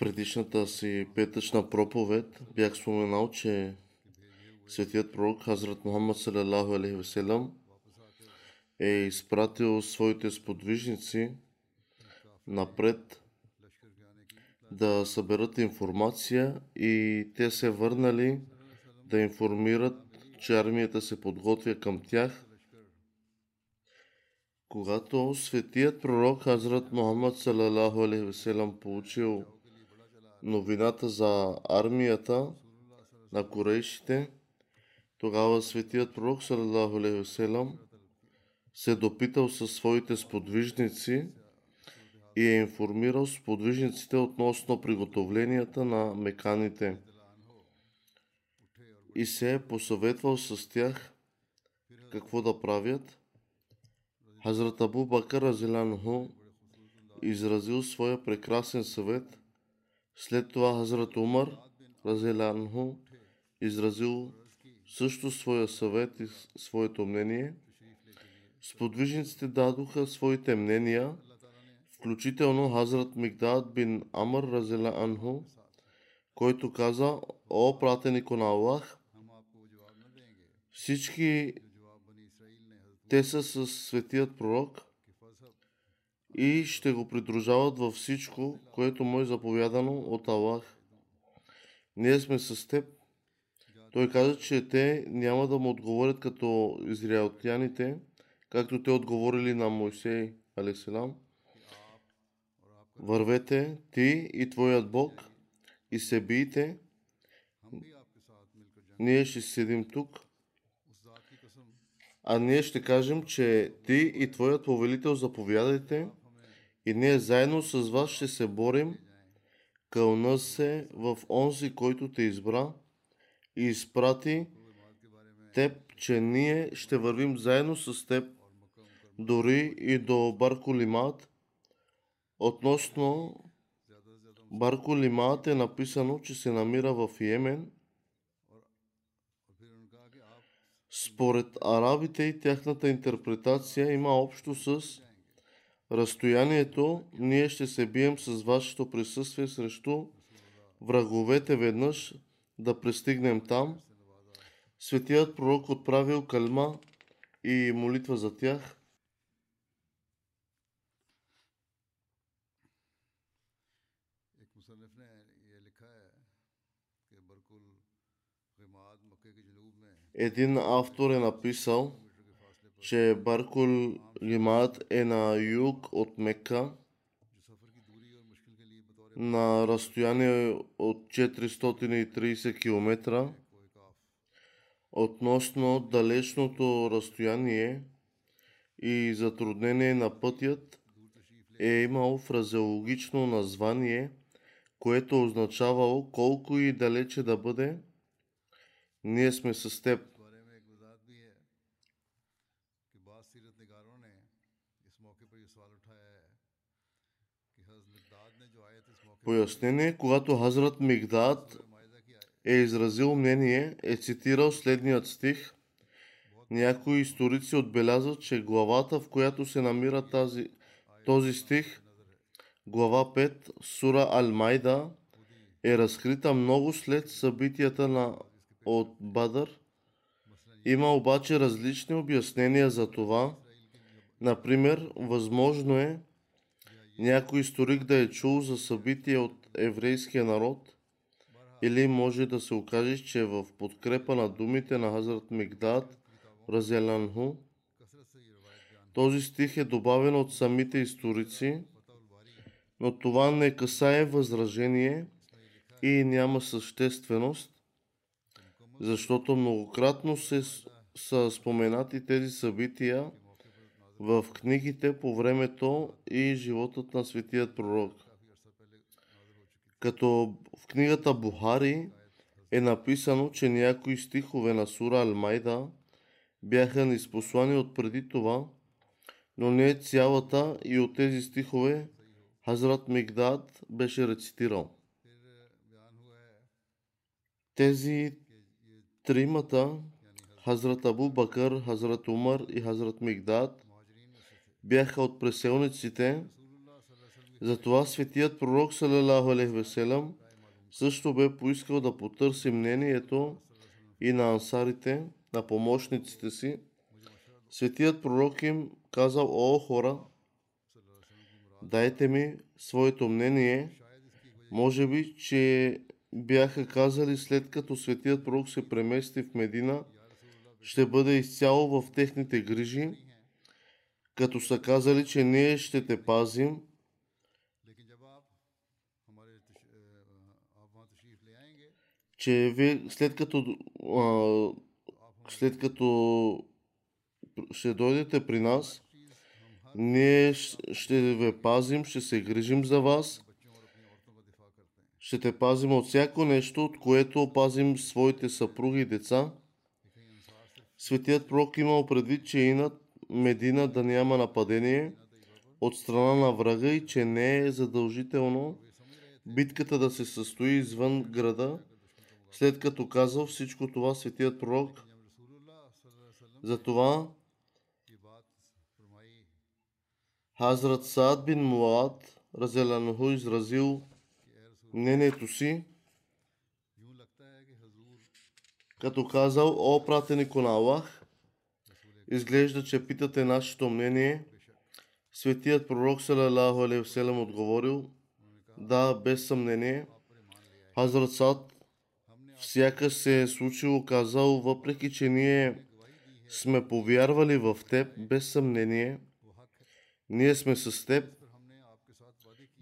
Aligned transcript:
Предишната 0.00 0.66
си 0.66 1.06
петъчна 1.14 1.70
проповед 1.70 2.42
бях 2.54 2.76
споменал, 2.76 3.30
че 3.30 3.74
светият 4.66 5.12
пророк 5.12 5.42
Хазрат 5.42 5.84
Мухаммад 5.84 6.16
салалаху 6.16 6.74
алейхи 6.74 7.20
е 8.80 8.88
изпратил 8.88 9.82
своите 9.82 10.30
сподвижници 10.30 11.30
напред 12.46 13.22
да 14.72 15.06
съберат 15.06 15.58
информация 15.58 16.60
и 16.76 17.26
те 17.36 17.50
се 17.50 17.70
върнали 17.70 18.40
да 19.04 19.20
информират, 19.20 20.02
че 20.38 20.58
армията 20.58 21.00
се 21.00 21.20
подготвя 21.20 21.74
към 21.74 22.02
тях. 22.02 22.46
Когато 24.68 25.34
светият 25.34 26.02
пророк 26.02 26.42
Хазрат 26.42 26.92
Мухаммад 26.92 27.36
салалаху 27.36 28.02
алейхи 28.02 28.32
получил 28.80 29.44
новината 30.42 31.08
за 31.08 31.56
армията 31.68 32.52
на 33.32 33.48
корейшите, 33.48 34.30
тогава 35.18 35.62
светият 35.62 36.14
пророк 36.14 36.42
салалаху 36.42 37.00
се 38.74 38.94
допитал 38.96 39.48
със 39.48 39.72
своите 39.72 40.16
сподвижници 40.16 41.26
и 42.36 42.46
е 42.46 42.60
информирал 42.60 43.26
сподвижниците 43.26 44.16
относно 44.16 44.80
приготовленията 44.80 45.84
на 45.84 46.14
меканите 46.14 46.96
и 49.14 49.26
се 49.26 49.54
е 49.54 49.58
посъветвал 49.58 50.36
с 50.36 50.68
тях 50.68 51.12
какво 52.12 52.42
да 52.42 52.60
правят. 52.60 53.18
Хазрат 54.42 54.80
Абу 54.80 55.06
Бакър 55.06 55.42
Разиланху 55.42 56.28
изразил 57.22 57.82
своя 57.82 58.24
прекрасен 58.24 58.84
съвет. 58.84 59.39
След 60.22 60.48
това 60.48 60.78
Хазрат 60.78 61.16
Умар 61.16 61.48
Разиланху 62.06 62.94
изразил 63.60 64.32
също 64.88 65.30
своя 65.30 65.68
съвет 65.68 66.20
и 66.20 66.26
своето 66.56 67.06
мнение. 67.06 67.54
Сподвижниците 68.62 69.48
дадоха 69.48 70.06
своите 70.06 70.56
мнения, 70.56 71.16
включително 71.90 72.70
Хазрат 72.70 73.16
Мигдад 73.16 73.74
бин 73.74 74.02
Амр 74.12 74.42
Разила 74.42 75.04
Анху, 75.04 75.42
който 76.34 76.72
каза, 76.72 77.20
о 77.50 77.78
пратенико 77.78 78.36
на 78.36 78.44
Аллах, 78.44 78.98
всички 80.70 81.54
те 83.08 83.24
са 83.24 83.42
с 83.42 83.66
светият 83.66 84.36
пророк 84.36 84.89
и 86.34 86.64
ще 86.64 86.92
го 86.92 87.08
придружават 87.08 87.78
във 87.78 87.94
всичко, 87.94 88.58
което 88.72 89.04
му 89.04 89.20
е 89.20 89.24
заповядано 89.24 89.92
от 89.92 90.28
Аллах. 90.28 90.76
Ние 91.96 92.20
сме 92.20 92.38
с 92.38 92.66
теб. 92.66 92.84
Той 93.92 94.08
каза, 94.08 94.38
че 94.38 94.68
те 94.68 95.04
няма 95.08 95.48
да 95.48 95.58
му 95.58 95.70
отговорят 95.70 96.20
като 96.20 96.78
израелтяните, 96.86 97.96
както 98.48 98.82
те 98.82 98.90
отговорили 98.90 99.54
на 99.54 99.68
Мойсей, 99.68 100.34
алейхиссалам. 100.56 101.14
Вървете 102.98 103.78
ти 103.90 104.30
и 104.34 104.50
твоят 104.50 104.90
Бог 104.90 105.12
и 105.90 105.98
се 105.98 106.20
бийте. 106.20 106.76
Ние 108.98 109.24
ще 109.24 109.40
седим 109.40 109.84
тук. 109.84 110.20
А 112.24 112.38
ние 112.38 112.62
ще 112.62 112.82
кажем, 112.82 113.22
че 113.22 113.74
ти 113.86 114.12
и 114.14 114.30
твоят 114.30 114.64
повелител 114.64 115.14
заповядайте 115.14 116.08
и 116.86 116.94
ние 116.94 117.18
заедно 117.18 117.62
с 117.62 117.90
вас 117.90 118.10
ще 118.10 118.28
се 118.28 118.46
борим. 118.46 118.98
Кълна 119.90 120.38
се 120.38 120.88
в 120.94 121.18
онзи, 121.28 121.74
който 121.74 122.12
те 122.12 122.22
избра 122.22 122.72
и 123.56 123.62
изпрати 123.62 124.46
теб, 125.54 125.96
че 125.96 126.20
ние 126.20 126.70
ще 126.74 126.98
вървим 126.98 127.36
заедно 127.36 127.76
с 127.76 128.06
теб, 128.06 128.24
дори 129.18 129.74
и 129.78 129.98
до 129.98 130.32
Барколимат. 130.32 131.28
Относно 132.38 133.36
Барколимат 134.50 135.46
е 135.46 135.54
написано, 135.54 136.18
че 136.18 136.34
се 136.34 136.52
намира 136.52 136.94
в 136.94 137.08
Йемен. 137.20 137.70
Според 140.90 141.46
арабите 141.64 142.22
и 142.22 142.40
тяхната 142.40 142.88
интерпретация 142.88 143.92
има 143.92 144.08
общо 144.08 144.54
с 144.54 145.00
разстоянието, 145.92 147.04
ние 147.18 147.48
ще 147.48 147.66
се 147.66 147.86
бием 147.86 148.18
с 148.18 148.42
вашето 148.42 148.90
присъствие 148.90 149.48
срещу 149.48 150.06
враговете 150.80 151.56
веднъж, 151.56 152.14
да 152.58 152.80
пристигнем 152.80 153.40
там. 153.40 153.80
Светият 154.78 155.36
пророк 155.36 155.68
отправил 155.68 156.26
калма 156.26 156.78
и 157.44 157.72
молитва 157.74 158.16
за 158.16 158.36
тях. 158.36 158.76
Един 170.14 170.58
автор 170.58 171.10
е 171.10 171.18
написал, 171.18 171.96
че 172.80 173.14
Баркул 173.24 173.94
Гимат 174.24 174.84
е 174.90 175.04
на 175.04 175.36
юг 175.36 175.88
от 175.92 176.18
Мека 176.18 176.72
на 179.16 179.68
разстояние 179.68 180.58
от 180.78 181.08
430 181.08 182.60
км 182.60 183.28
относно 184.92 185.88
далечното 185.92 186.88
разстояние 186.90 187.82
и 188.82 189.14
затруднение 189.14 189.94
на 189.94 190.20
пътят 190.20 190.80
е 191.60 191.68
имал 191.68 192.18
фразеологично 192.18 193.26
название, 193.26 194.10
което 194.78 195.22
означавало 195.22 196.10
колко 196.10 196.58
и 196.58 196.72
далече 196.72 197.22
да 197.22 197.36
бъде, 197.36 197.78
ние 199.04 199.32
сме 199.32 199.54
с 199.54 199.82
теб– 199.82 200.00
Пояснение, 209.22 209.96
когато 209.96 210.36
Хазрат 210.36 210.80
Мигдад 210.80 211.58
е 212.44 212.52
изразил 212.52 213.14
мнение, 213.14 213.76
е 213.82 213.96
цитирал 213.96 214.52
следният 214.52 215.06
стих. 215.06 215.54
Някои 216.50 217.00
историци 217.00 217.56
отбелязват, 217.56 218.20
че 218.20 218.42
главата, 218.42 219.00
в 219.00 219.08
която 219.08 219.46
се 219.46 219.62
намира 219.62 220.06
тази, 220.06 220.48
този 221.06 221.32
стих, 221.32 221.82
глава 222.66 223.04
5, 223.14 223.50
Сура 223.62 224.08
Ал-Майда, 224.12 224.90
е 225.64 225.78
разкрита 225.78 226.34
много 226.34 226.72
след 226.72 227.10
събитията 227.10 227.88
на 227.88 228.18
от 228.64 228.96
Бадър. 229.00 229.60
Има 230.64 230.94
обаче 230.94 231.40
различни 231.40 231.94
обяснения 231.94 232.70
за 232.70 232.90
това. 232.90 233.36
Например, 234.20 234.92
възможно 234.96 235.78
е 235.78 236.00
някой 236.98 237.40
историк 237.40 237.84
да 237.84 237.96
е 237.96 238.10
чул 238.10 238.40
за 238.40 238.58
събитие 238.58 239.18
от 239.18 239.48
еврейския 239.58 240.24
народ, 240.24 240.76
или 241.62 241.86
може 241.86 242.26
да 242.26 242.40
се 242.40 242.54
окаже, 242.54 243.04
че 243.04 243.24
в 243.24 243.46
подкрепа 243.58 244.14
на 244.14 244.28
думите 244.28 244.78
на 244.78 244.90
Хазрат 244.90 245.30
Мигдад, 245.30 245.98
Разеланху, 246.48 247.34
този 248.92 249.20
стих 249.20 249.56
е 249.56 249.64
добавен 249.64 250.14
от 250.14 250.34
самите 250.34 250.78
историци, 250.78 251.62
но 252.80 252.98
това 252.98 253.30
не 253.30 253.56
касае 253.56 254.04
възражение 254.04 255.06
и 255.82 256.04
няма 256.04 256.40
същественост, 256.40 257.50
защото 258.80 259.36
многократно 259.36 260.16
се, 260.16 260.42
са 260.96 261.30
споменати 261.30 262.06
тези 262.06 262.30
събития 262.30 263.10
в 264.00 264.26
книгите 264.34 265.00
по 265.00 265.16
времето 265.16 265.92
и 266.10 266.34
животът 266.34 266.94
на 266.94 267.04
светият 267.04 267.56
пророк. 267.56 267.94
Като 269.80 270.34
в 270.58 270.66
книгата 270.66 271.14
Бухари 271.14 271.90
е 272.50 272.60
написано, 272.60 273.30
че 273.30 273.48
някои 273.48 273.96
стихове 273.96 274.54
на 274.54 274.66
Сура 274.66 274.96
Ал-Майда 274.96 275.66
бяха 276.42 276.86
ниспослани 276.86 277.56
от 277.56 277.74
преди 277.74 278.08
това, 278.08 278.44
но 279.38 279.50
не 279.50 279.74
цялата 279.74 280.58
и 280.64 280.78
от 280.78 280.96
тези 280.96 281.22
стихове 281.22 281.88
Хазрат 282.44 282.88
Мигдад 282.88 283.60
беше 283.70 284.08
рецитирал. 284.08 284.70
Тези 287.54 288.18
тримата, 289.02 289.76
Хазрат 290.44 290.84
Абу 290.84 291.10
Бакър, 291.10 291.62
Хазрат 291.64 292.08
Умар 292.08 292.40
и 292.48 292.60
Хазрат 292.60 293.00
Мигдад, 293.00 293.66
бяха 294.64 295.02
от 295.02 295.20
преселниците. 295.20 296.24
Затова 297.40 297.86
светият 297.86 298.38
пророк 298.38 298.74
Салалаху 298.74 299.52
Веселам 299.52 300.14
също 300.70 301.14
бе 301.14 301.36
поискал 301.36 301.80
да 301.80 301.96
потърси 301.96 302.50
мнението 302.50 303.36
и 304.00 304.12
на 304.12 304.32
ансарите, 304.32 305.04
на 305.32 305.46
помощниците 305.46 306.30
си. 306.30 306.56
Светият 307.50 308.02
пророк 308.02 308.42
им 308.42 308.70
казал, 308.90 309.28
о 309.30 309.58
хора, 309.58 309.98
дайте 311.62 312.08
ми 312.08 312.34
своето 312.58 313.08
мнение. 313.08 313.70
Може 314.50 314.86
би, 314.86 315.14
че 315.16 315.76
бяха 316.14 316.66
казали 316.66 317.16
след 317.16 317.50
като 317.50 317.76
светият 317.76 318.24
пророк 318.24 318.48
се 318.48 318.68
премести 318.68 319.22
в 319.22 319.34
Медина, 319.34 319.84
ще 320.60 320.86
бъде 320.86 321.16
изцяло 321.16 321.82
в 321.82 321.92
техните 321.92 322.40
грижи 322.40 322.90
като 324.20 324.40
са 324.40 324.62
казали, 324.62 325.06
че 325.06 325.24
ние 325.24 325.58
ще 325.58 325.86
те 325.86 326.04
пазим, 326.04 326.60
че 332.18 332.52
ви, 332.56 332.86
след 332.88 333.16
като, 333.16 333.56
а, 333.96 334.04
след 335.28 335.58
като 335.58 336.44
ще 337.52 337.74
дойдете 337.74 338.26
при 338.26 338.40
нас, 338.40 338.82
ние 339.74 340.34
ще 340.72 341.14
ви 341.14 341.42
пазим, 341.42 341.84
ще 341.84 342.00
се 342.00 342.20
грижим 342.20 342.64
за 342.64 342.80
вас, 342.80 343.24
ще 344.98 345.20
те 345.20 345.38
пазим 345.38 345.72
от 345.72 345.86
всяко 345.86 346.24
нещо, 346.24 346.64
от 346.64 346.78
което 346.78 347.32
пазим 347.32 347.78
своите 347.78 348.28
съпруги 348.28 348.80
и 348.80 348.84
деца. 348.84 349.32
Светият 350.78 351.28
пророк 351.28 351.58
имал 351.58 351.86
предвид, 351.86 352.26
че 352.26 352.38
инат 352.38 352.89
Медина 353.10 353.68
да 353.68 353.84
няма 353.84 354.18
нападение 354.18 354.92
от 355.60 355.76
страна 355.76 356.14
на 356.14 356.32
врага 356.32 356.68
и 356.68 356.86
че 356.86 357.04
не 357.04 357.38
е 357.38 357.52
задължително 357.52 358.58
битката 359.26 359.78
да 359.78 359.90
се 359.90 360.04
състои 360.04 360.50
извън 360.50 361.02
града, 361.02 361.58
след 362.32 362.58
като 362.58 362.88
казал 362.88 363.26
всичко 363.26 363.66
това 363.66 363.94
светият 363.94 364.40
пророк. 364.40 364.82
Затова 366.42 367.08
Хазрат 370.38 370.86
Саад 370.86 371.24
бин 371.24 371.44
Муад 371.44 372.20
Разеланху 372.38 373.10
изразил 373.10 373.82
мнението 374.74 375.26
си, 375.26 375.64
като 378.78 379.08
казал, 379.08 379.56
о 379.58 379.84
пратенико 379.84 380.42
на 380.42 380.48
Аллах, 380.48 380.99
Изглежда, 382.10 382.64
че 382.64 382.86
питате 382.86 383.24
нашето 383.24 383.70
мнение. 383.70 384.24
Светият 385.12 385.68
пророк 385.68 386.02
Салалаху 386.02 386.62
Алейхиселам 386.62 387.22
отговорил, 387.22 387.90
да, 388.58 388.94
без 388.94 389.26
съмнение. 389.26 389.86
Хазрат 390.74 391.12
Сад 391.12 391.52
всяка 392.40 392.90
се 392.90 393.22
е 393.22 393.26
случило 393.26 393.84
казал, 393.84 394.40
въпреки 394.40 394.92
че 394.92 395.08
ние 395.08 395.62
сме 396.28 396.68
повярвали 396.68 397.36
в 397.36 397.58
теб, 397.70 397.88
без 397.98 398.32
съмнение, 398.32 398.98
ние 400.08 400.34
сме 400.34 400.56
с 400.56 400.86
теб 400.86 401.04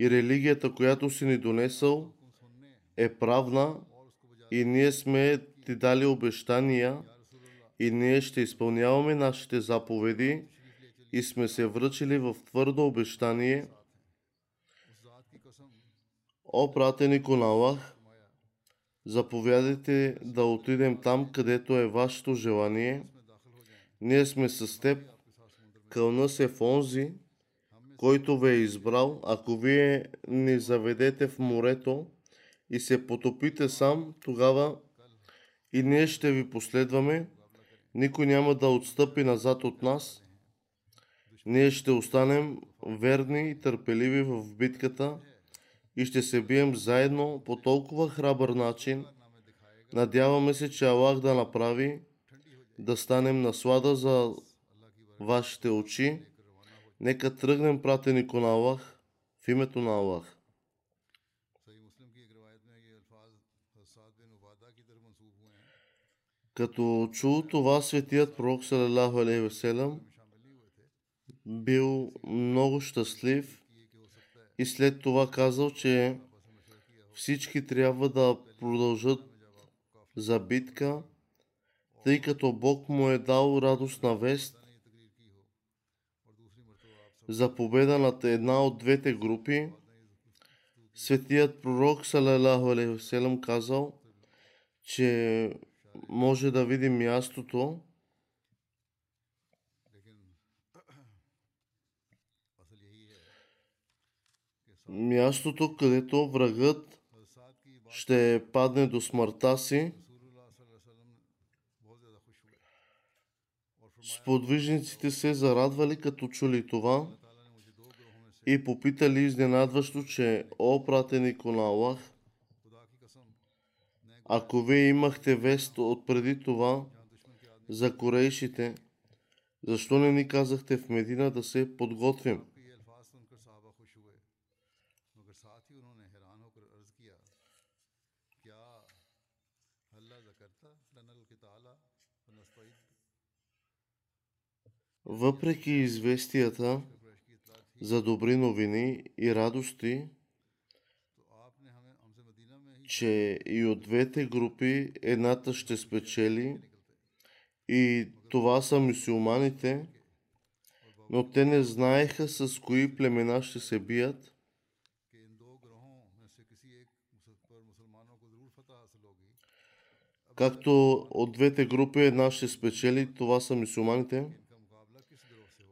и 0.01 0.11
религията, 0.11 0.75
която 0.75 1.11
си 1.11 1.25
ни 1.25 1.39
донесъл, 1.39 2.13
е 2.97 3.15
правна 3.15 3.81
и 4.51 4.65
ние 4.65 4.93
сме 4.93 5.39
ти 5.67 5.77
дали 5.77 6.07
обещания 6.07 6.99
и 7.79 7.91
ние 7.91 8.21
ще 8.21 8.41
изпълняваме 8.41 9.15
нашите 9.15 9.61
заповеди 9.61 10.45
и 11.13 11.23
сме 11.23 11.49
се 11.49 11.67
връчили 11.67 12.19
в 12.19 12.37
твърдо 12.47 12.87
обещание. 12.87 13.67
О, 16.53 16.71
пратенико 16.71 17.37
на 17.37 17.47
Аллах, 17.47 17.95
заповядайте 19.07 20.17
да 20.23 20.45
отидем 20.45 21.01
там, 21.01 21.33
където 21.33 21.77
е 21.77 21.87
вашето 21.87 22.35
желание. 22.35 23.07
Ние 24.01 24.27
сме 24.27 24.49
с 24.49 24.81
теб. 24.81 24.99
Кълна 25.89 26.29
се 26.29 26.49
в 26.49 26.61
онзи, 26.61 27.13
който 27.97 28.39
ви 28.39 28.51
е 28.51 28.55
избрал. 28.55 29.21
Ако 29.25 29.59
вие 29.59 30.05
ни 30.29 30.61
заведете 30.61 31.29
в 31.29 31.39
морето 31.39 32.07
и 32.71 32.81
се 32.81 33.07
потопите 33.07 33.69
сам, 33.69 34.15
тогава 34.25 34.77
и 35.73 35.83
ние 35.83 36.07
ще 36.07 36.33
ви 36.33 36.51
последваме 36.51 37.29
никой 37.99 38.27
няма 38.27 38.55
да 38.55 38.69
отстъпи 38.69 39.25
назад 39.25 39.65
от 39.65 39.83
нас. 39.83 40.23
Ние 41.47 41.71
ще 41.71 41.91
останем 41.91 42.59
верни 42.87 43.51
и 43.51 43.61
търпеливи 43.61 44.23
в 44.23 44.57
битката 44.57 45.19
и 45.97 46.05
ще 46.05 46.23
се 46.23 46.43
бием 46.43 46.75
заедно 46.75 47.43
по 47.45 47.57
толкова 47.57 48.09
храбър 48.09 48.49
начин. 48.49 49.05
Надяваме 49.93 50.55
се, 50.55 50.71
че 50.71 50.87
Аллах 50.87 51.21
да 51.21 51.35
направи 51.35 52.01
да 52.79 52.97
станем 52.97 53.43
наслада 53.43 53.97
за 53.97 54.35
вашите 55.21 55.69
очи. 55.69 56.23
Нека 57.01 57.37
тръгнем 57.37 57.83
пратенико 57.83 58.41
на 58.41 58.49
Аллах 58.49 59.01
в 59.45 59.49
името 59.49 59.81
на 59.81 59.91
Аллах. 59.91 60.38
Като 66.59 67.09
чул 67.13 67.43
това, 67.43 67.83
светият 67.83 68.37
пророк 68.37 68.65
Салалаху 68.65 69.19
Алейхи 69.19 69.73
бил 71.47 72.13
много 72.27 72.81
щастлив 72.81 73.63
и 74.59 74.67
след 74.67 75.03
това 75.03 75.31
казал, 75.31 75.71
че 75.71 76.21
всички 77.15 77.67
трябва 77.67 78.09
да 78.09 78.39
продължат 78.61 79.21
за 80.17 80.39
битка, 80.39 81.03
тъй 82.05 82.21
като 82.21 82.53
Бог 82.53 82.89
му 82.89 83.11
е 83.11 83.19
дал 83.19 83.59
радостна 83.63 84.17
вест 84.17 84.57
за 87.29 87.55
победа 87.55 87.99
над 87.99 88.25
една 88.25 88.65
от 88.65 88.79
двете 88.79 89.15
групи. 89.15 89.69
Светият 90.95 91.63
пророк 91.63 92.07
Салалаху 92.07 92.71
Алейхи 92.71 93.41
казал, 93.41 94.01
че 94.83 95.53
може 96.09 96.51
да 96.51 96.67
види 96.67 96.89
мястото, 96.89 97.81
мястото, 104.89 105.77
където 105.77 106.29
врагът 106.29 107.01
ще 107.91 108.45
падне 108.53 108.87
до 108.87 109.01
смъртта 109.01 109.59
си. 109.59 109.93
Сподвижниците 114.03 115.11
се 115.11 115.35
зарадвали, 115.35 116.01
като 116.01 116.29
чули 116.29 116.67
това 116.67 117.07
и 118.47 118.65
попитали 118.65 119.21
изненадващо, 119.21 120.05
че 120.05 120.47
о 120.59 120.85
пратенико 120.85 121.53
на 121.53 121.63
Аллах– 121.63 121.99
ако 124.31 124.63
вие 124.63 124.89
имахте 124.89 125.37
вест 125.37 125.79
от 125.79 126.07
преди 126.07 126.41
това 126.41 126.87
за 127.69 127.97
корейшите, 127.97 128.75
защо 129.63 129.99
не 129.99 130.13
ни 130.13 130.29
казахте 130.29 130.79
в 130.79 130.89
Медина 130.89 131.31
да 131.31 131.43
се 131.43 131.77
подготвим? 131.77 132.45
Въпреки 145.05 145.71
известията 145.71 146.83
за 147.81 148.03
добри 148.03 148.37
новини 148.37 149.05
и 149.19 149.35
радости, 149.35 150.09
че 152.89 153.39
и 153.47 153.65
от 153.65 153.81
двете 153.81 154.27
групи 154.27 154.93
едната 155.03 155.55
ще 155.55 155.77
спечели 155.77 156.59
и 157.69 158.09
това 158.29 158.63
са 158.63 158.81
мусулманите, 158.81 159.87
но 161.11 161.31
те 161.31 161.45
не 161.45 161.63
знаеха 161.63 162.29
с 162.29 162.61
кои 162.61 162.97
племена 162.97 163.43
ще 163.43 163.61
се 163.61 163.79
бият. 163.79 164.35
Както 170.37 170.93
от 171.11 171.33
двете 171.33 171.67
групи 171.67 172.01
една 172.01 172.31
ще 172.31 172.49
спечели, 172.49 173.15
това 173.15 173.41
са 173.41 173.57
мусулманите, 173.57 174.27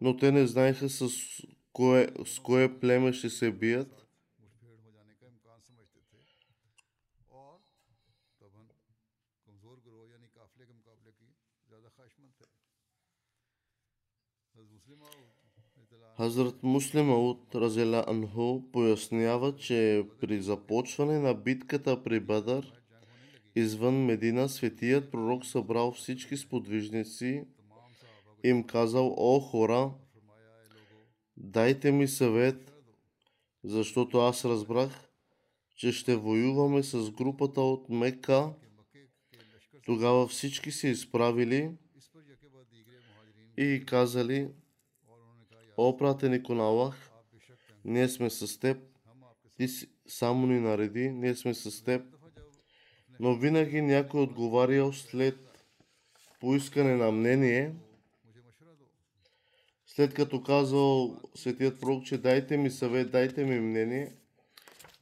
но 0.00 0.16
те 0.16 0.32
не 0.32 0.46
знаеха 0.46 0.88
с 0.88 1.08
кое, 1.72 2.08
с 2.24 2.38
кое 2.38 2.80
племе 2.80 3.12
ще 3.12 3.30
се 3.30 3.50
бият. 3.50 4.05
Хазрат 16.16 16.62
Муслим 16.62 17.10
от 17.10 17.54
Разела 17.54 18.04
Анху 18.08 18.62
пояснява, 18.72 19.56
че 19.56 20.06
при 20.20 20.42
започване 20.42 21.18
на 21.18 21.34
битката 21.34 22.02
при 22.02 22.20
Бадър, 22.20 22.82
извън 23.54 24.04
Медина, 24.04 24.48
светият 24.48 25.10
пророк 25.10 25.46
събрал 25.46 25.92
всички 25.92 26.36
сподвижници 26.36 27.44
им 28.44 28.64
казал, 28.64 29.14
о 29.16 29.40
хора, 29.40 29.90
дайте 31.36 31.92
ми 31.92 32.08
съвет, 32.08 32.74
защото 33.64 34.18
аз 34.18 34.44
разбрах, 34.44 35.08
че 35.76 35.92
ще 35.92 36.16
воюваме 36.16 36.82
с 36.82 37.10
групата 37.10 37.60
от 37.60 37.88
Мека. 37.88 38.52
Тогава 39.84 40.28
всички 40.28 40.70
се 40.70 40.88
изправили 40.88 41.70
и 43.56 43.84
казали, 43.86 44.48
О 45.76 45.96
пратенико 45.96 46.54
на 46.54 46.62
Аллах, 46.62 47.10
ние 47.84 48.08
сме 48.08 48.30
с 48.30 48.60
теб, 48.60 48.78
ти 49.56 49.68
само 50.08 50.46
ни 50.46 50.60
нареди, 50.60 51.10
ние 51.10 51.34
сме 51.34 51.54
с 51.54 51.84
теб. 51.84 52.02
Но 53.20 53.34
винаги 53.34 53.82
някой 53.82 54.20
отговарял 54.20 54.92
след 54.92 55.38
поискане 56.40 56.96
на 56.96 57.12
мнение, 57.12 57.74
след 59.86 60.14
като 60.14 60.42
казал 60.42 61.20
светият 61.34 61.80
пророк, 61.80 62.04
че 62.04 62.18
дайте 62.18 62.56
ми 62.56 62.70
съвет, 62.70 63.10
дайте 63.10 63.44
ми 63.44 63.60
мнение, 63.60 64.12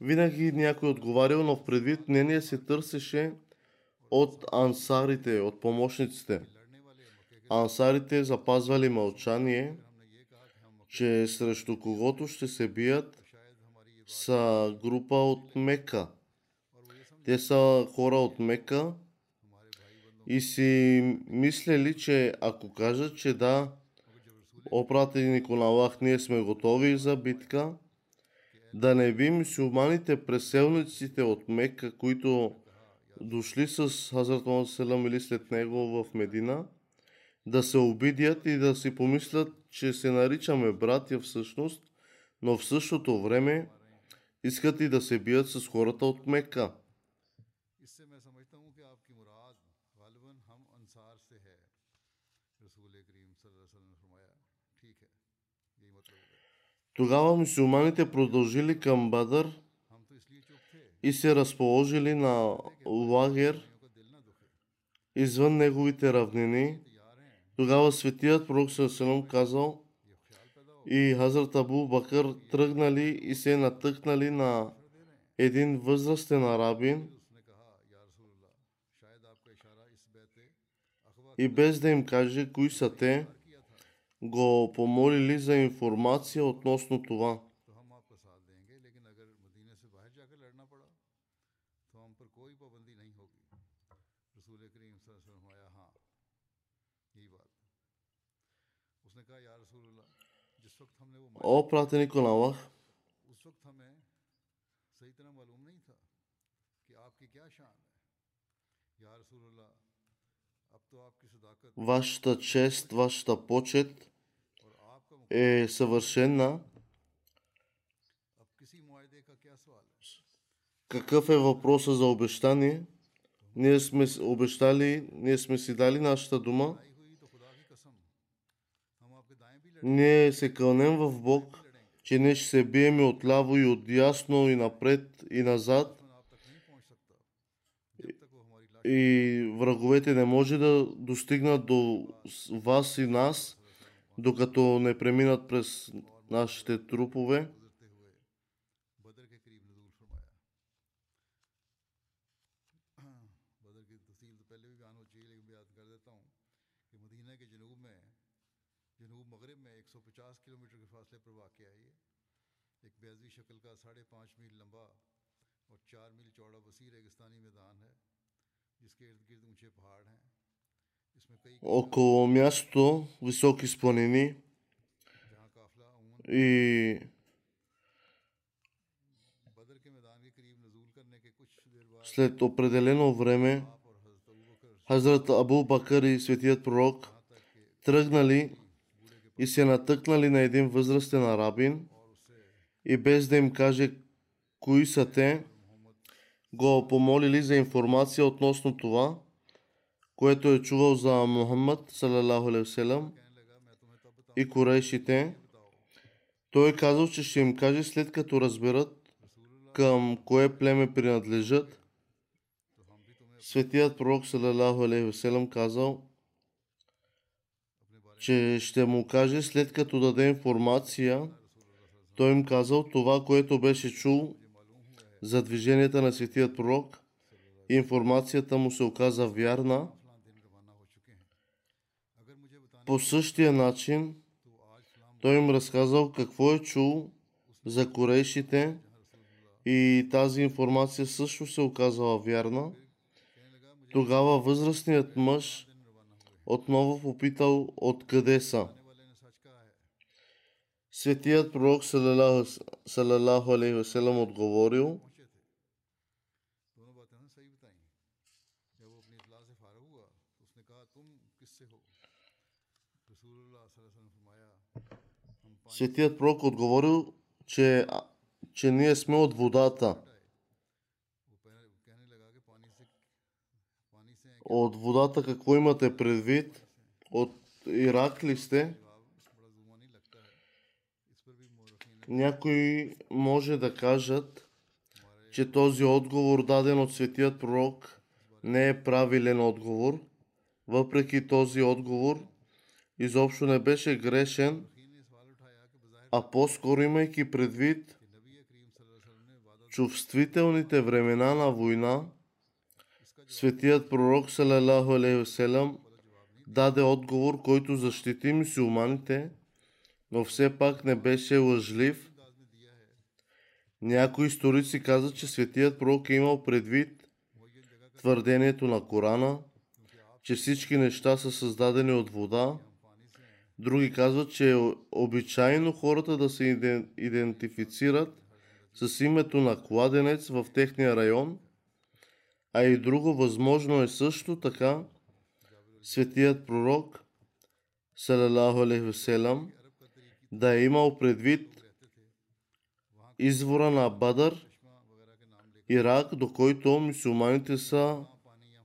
винаги 0.01 0.51
някой 0.51 0.89
отговарял, 0.89 1.43
но 1.43 1.55
в 1.55 1.65
предвид 1.65 2.07
мнение 2.07 2.41
се 2.41 2.57
търсеше 2.57 3.33
от 4.11 4.45
ансарите, 4.53 5.39
от 5.39 5.61
помощниците. 5.61 6.41
Ансарите 7.49 8.23
запазвали 8.23 8.89
мълчание, 8.89 9.75
че 10.89 11.27
срещу 11.27 11.79
когото 11.79 12.27
ще 12.27 12.47
се 12.47 12.67
бият 12.67 13.21
са 14.07 14.73
група 14.83 15.15
от 15.15 15.55
Мека. 15.55 16.07
Те 17.25 17.39
са 17.39 17.87
хора 17.95 18.15
от 18.15 18.39
Мека 18.39 18.93
и 20.27 20.41
си 20.41 21.01
мислели, 21.27 21.97
че 21.97 22.33
ако 22.41 22.73
кажат, 22.73 23.17
че 23.17 23.33
да, 23.33 23.71
опратенико 24.71 25.55
на 25.55 25.65
Аллах, 25.65 26.01
ние 26.01 26.19
сме 26.19 26.41
готови 26.41 26.97
за 26.97 27.15
битка, 27.15 27.73
да 28.73 28.95
не 28.95 29.13
би 29.13 29.29
мусулманите 29.29 30.25
преселниците 30.25 31.23
от 31.23 31.49
Мека, 31.49 31.97
които 31.97 32.55
дошли 33.21 33.67
с 33.67 34.09
Хазрат 34.09 34.67
Селам 34.67 35.07
или 35.07 35.19
след 35.19 35.51
него 35.51 35.77
в 35.77 36.13
Медина, 36.13 36.65
да 37.45 37.63
се 37.63 37.77
обидят 37.77 38.45
и 38.45 38.57
да 38.57 38.75
си 38.75 38.95
помислят, 38.95 39.53
че 39.69 39.93
се 39.93 40.11
наричаме 40.11 40.71
братя 40.71 41.19
всъщност, 41.19 41.83
но 42.41 42.57
в 42.57 42.65
същото 42.65 43.21
време 43.21 43.69
искат 44.43 44.79
и 44.79 44.89
да 44.89 45.01
се 45.01 45.19
бият 45.19 45.49
с 45.49 45.67
хората 45.67 46.05
от 46.05 46.27
Мека. 46.27 46.73
Тогава 56.93 57.35
мусулманите 57.35 58.11
продължили 58.11 58.79
към 58.79 59.11
Бадър 59.11 59.61
и 61.03 61.13
се 61.13 61.35
разположили 61.35 62.13
на 62.13 62.57
лагер 62.85 63.69
извън 65.15 65.57
неговите 65.57 66.13
равнини, 66.13 66.79
тогава 67.57 67.91
светият 67.91 68.47
пророк 68.47 68.71
Сърсалом 68.71 69.27
казал 69.27 69.81
и 70.87 71.15
Хазрат 71.17 71.55
Абу 71.55 71.87
Бакър 71.87 72.35
тръгнали 72.51 73.19
и 73.23 73.35
се 73.35 73.57
натъкнали 73.57 74.29
на 74.29 74.73
един 75.37 75.79
възрастен 75.79 76.43
арабин. 76.43 77.09
И 81.37 81.47
без 81.47 81.79
да 81.79 81.89
им 81.89 82.05
каже 82.05 82.51
кои 82.51 82.69
са 82.69 82.95
те, 82.95 83.27
го 84.23 84.71
помолили 84.75 85.39
за 85.39 85.55
информация 85.55 86.45
относно 86.45 87.03
това– 87.03 87.39
O 101.47 101.67
пратенику 101.67 102.21
на 102.21 102.29
Аллах, 102.29 102.55
вашата 111.77 112.39
чест, 112.39 112.91
вашата 112.91 113.47
почет 113.47 114.11
е 115.29 115.67
съвършена. 115.67 116.59
Какъв 120.87 121.29
е 121.29 121.37
въпросът 121.37 121.97
за 121.97 122.05
обещание? 122.05 122.85
Ние 123.55 123.79
сме 123.79 124.07
обещали, 124.19 125.09
ние 125.11 125.37
сме 125.37 125.57
си 125.57 125.75
дали 125.75 125.99
нашата 125.99 126.39
дума. 126.39 126.77
Ние 129.87 130.33
се 130.33 130.53
кълнем 130.53 130.97
в 130.97 131.19
Бог, 131.19 131.59
че 132.03 132.19
не 132.19 132.35
ще 132.35 132.47
се 132.47 132.63
бием 132.63 133.07
от 133.07 133.25
ляво 133.25 133.57
и 133.57 133.65
отясно 133.65 134.49
и 134.49 134.55
напред 134.55 135.25
и 135.31 135.43
назад. 135.43 136.03
И 138.85 139.51
враговете 139.59 140.13
не 140.13 140.25
може 140.25 140.57
да 140.57 140.87
достигнат 140.95 141.65
до 141.65 142.07
вас 142.51 142.97
и 142.97 143.07
нас, 143.07 143.57
докато 144.17 144.79
не 144.79 144.97
преминат 144.97 145.47
през 145.47 145.91
нашите 146.31 146.85
трупове. 146.87 147.47
شکل 163.45 163.57
کا 163.63 163.73
ساڑھے 163.81 164.01
پانچ 164.09 164.29
میل 164.39 164.53
لمبا 164.57 164.83
اور 165.69 165.77
چار 165.91 166.09
میل 166.11 166.29
چوڑا 166.35 166.59
وسیع 166.67 166.87
ریگستانی 166.91 167.39
میدان 167.39 167.75
ہے 167.79 167.91
جس 168.81 168.95
کے 168.95 169.09
ارد 169.09 169.29
گرد 169.29 169.43
اونچے 169.43 169.69
پہاڑ 169.75 170.01
ہیں 170.05 170.17
اس 171.15 171.29
میں 171.29 171.37
کئی 171.43 171.57
около 171.75 172.25
мястото 172.27 172.85
високи 173.21 173.67
спланини 173.67 174.25
и 176.41 176.45
след 182.03 182.41
определено 182.41 183.13
време 183.13 183.53
Хазрат 184.89 185.29
Абу 185.29 185.65
Бакър 185.65 186.03
и 186.03 186.19
светият 186.19 186.63
пророк 186.63 187.07
тръгнали 187.85 188.55
и 189.37 189.47
се 189.47 189.65
натъкнали 189.65 190.29
на 190.29 190.39
един 190.39 190.69
възрастен 190.69 191.23
арабин– 191.23 191.83
и 192.85 192.97
без 192.97 193.27
да 193.27 193.37
им 193.37 193.51
каже 193.51 193.91
кои 194.59 194.85
са 194.85 195.11
те, 195.11 195.43
го 196.53 196.87
помолили 196.87 197.41
за 197.41 197.55
информация 197.55 198.25
относно 198.25 198.77
това, 198.77 199.19
което 200.15 200.47
е 200.47 200.61
чувал 200.61 200.95
за 200.95 201.13
Мухаммад, 201.13 201.91
салалаху 201.91 202.51
и 204.35 204.49
корейшите. 204.49 205.35
Той 206.51 206.75
казал, 206.75 207.07
че 207.07 207.23
ще 207.23 207.39
им 207.39 207.55
каже 207.55 207.83
след 207.83 208.11
като 208.11 208.41
разберат 208.41 209.13
към 209.73 210.17
кое 210.25 210.57
племе 210.57 210.93
принадлежат. 210.93 211.79
Светият 213.39 213.97
пророк, 213.97 214.25
салалаху 214.25 215.49
казал, 215.49 216.01
че 218.19 218.57
ще 218.61 218.85
му 218.85 219.07
каже 219.07 219.41
след 219.41 219.73
като 219.73 219.99
даде 219.99 220.29
информация. 220.29 221.29
Той 222.15 222.31
им 222.31 222.45
казал 222.45 222.83
това, 222.83 223.25
което 223.25 223.59
беше 223.59 223.93
чул 223.93 224.35
за 225.21 225.43
движенията 225.43 226.01
на 226.01 226.11
светият 226.11 226.55
пророк. 226.55 227.01
Информацията 227.69 228.57
му 228.57 228.71
се 228.71 228.83
оказа 228.83 229.27
вярна. 229.27 229.87
По 232.85 232.99
същия 232.99 233.53
начин 233.53 234.15
той 235.21 235.37
им 235.37 235.49
разказал 235.49 236.11
какво 236.11 236.53
е 236.53 236.59
чул 236.59 237.11
за 237.65 237.91
корейшите 237.91 238.77
и 239.65 240.07
тази 240.11 240.41
информация 240.41 241.07
също 241.07 241.47
се 241.47 241.61
оказала 241.61 242.19
вярна. 242.19 242.71
Тогава 243.91 244.39
възрастният 244.39 245.15
мъж 245.15 245.67
отново 246.45 247.01
попитал 247.01 247.67
откъде 247.77 248.39
са. 248.39 248.67
Светият 250.95 251.51
пророк 251.51 251.83
Салалаху 252.85 253.51
Алейхи 253.51 253.97
отговорил, 253.97 254.99
Светият 265.69 266.17
пророк 266.17 266.43
отговорил, 266.43 267.13
че, 267.45 267.87
че 268.53 268.71
ние 268.71 268.95
сме 268.95 269.15
от 269.15 269.33
водата. 269.33 269.97
От 274.45 274.75
водата 274.75 275.23
какво 275.23 275.55
имате 275.55 275.97
предвид? 275.97 276.67
От 277.11 277.41
Ирак 277.65 278.23
ли 278.23 278.37
сте? 278.37 278.84
Някои 282.07 282.95
може 283.11 283.57
да 283.57 283.73
кажат, 283.73 284.47
че 285.31 285.51
този 285.51 285.83
отговор, 285.83 286.45
даден 286.45 286.79
от 286.79 286.93
светият 286.93 287.39
пророк, 287.39 288.01
не 288.43 288.69
е 288.69 288.83
правилен 288.83 289.39
отговор. 289.39 289.99
Въпреки 290.67 291.27
този 291.27 291.61
отговор, 291.61 292.27
изобщо 292.99 293.45
не 293.45 293.59
беше 293.59 293.95
грешен, 293.95 294.65
а 296.11 296.31
по-скоро 296.31 296.81
имайки 296.81 297.31
предвид 297.31 297.97
чувствителните 299.69 300.81
времена 300.81 301.35
на 301.35 301.51
война, 301.51 302.05
светият 303.27 303.89
пророк 303.89 304.31
Салалаху 304.31 305.25
даде 306.47 306.81
отговор, 306.81 307.41
който 307.41 307.75
защити 307.75 308.33
мусулманите– 308.33 309.29
но 310.15 310.25
все 310.25 310.57
пак 310.57 310.85
не 310.85 310.95
беше 310.95 311.37
лъжлив. 311.37 312.11
Някои 313.81 314.27
историци 314.27 314.83
казват, 314.83 315.15
че 315.15 315.27
светият 315.27 315.79
пророк 315.79 316.09
е 316.09 316.13
имал 316.13 316.43
предвид 316.43 317.03
твърдението 317.97 318.67
на 318.67 318.87
Корана, 318.87 319.39
че 320.23 320.35
всички 320.35 320.77
неща 320.77 321.17
са 321.17 321.31
създадени 321.31 321.91
от 321.91 322.09
вода. 322.09 322.57
Други 323.59 323.91
казват, 323.91 324.31
че 324.31 324.51
е 324.51 324.73
обичайно 324.91 325.71
хората 325.71 326.17
да 326.17 326.29
се 326.29 326.43
идентифицират 326.97 328.13
с 328.73 328.99
името 328.99 329.37
на 329.37 329.63
кладенец 329.63 330.27
в 330.29 330.45
техния 330.53 330.95
район, 330.95 331.39
а 332.53 332.63
и 332.63 332.77
друго 332.77 333.13
възможно 333.13 333.81
е 333.83 333.87
също 333.87 334.39
така 334.39 334.83
светият 335.81 336.47
пророк, 336.47 337.03
салалаху 337.95 338.59
алейхи 338.59 338.93
да 340.39 340.55
е 340.55 340.63
имал 340.63 340.99
предвид 340.99 341.63
извора 343.19 343.71
на 343.71 343.89
Бадър, 343.89 344.47
Ирак, 345.69 346.15
до 346.15 346.33
който 346.33 346.79
мусулманите 346.79 347.57
са 347.57 348.05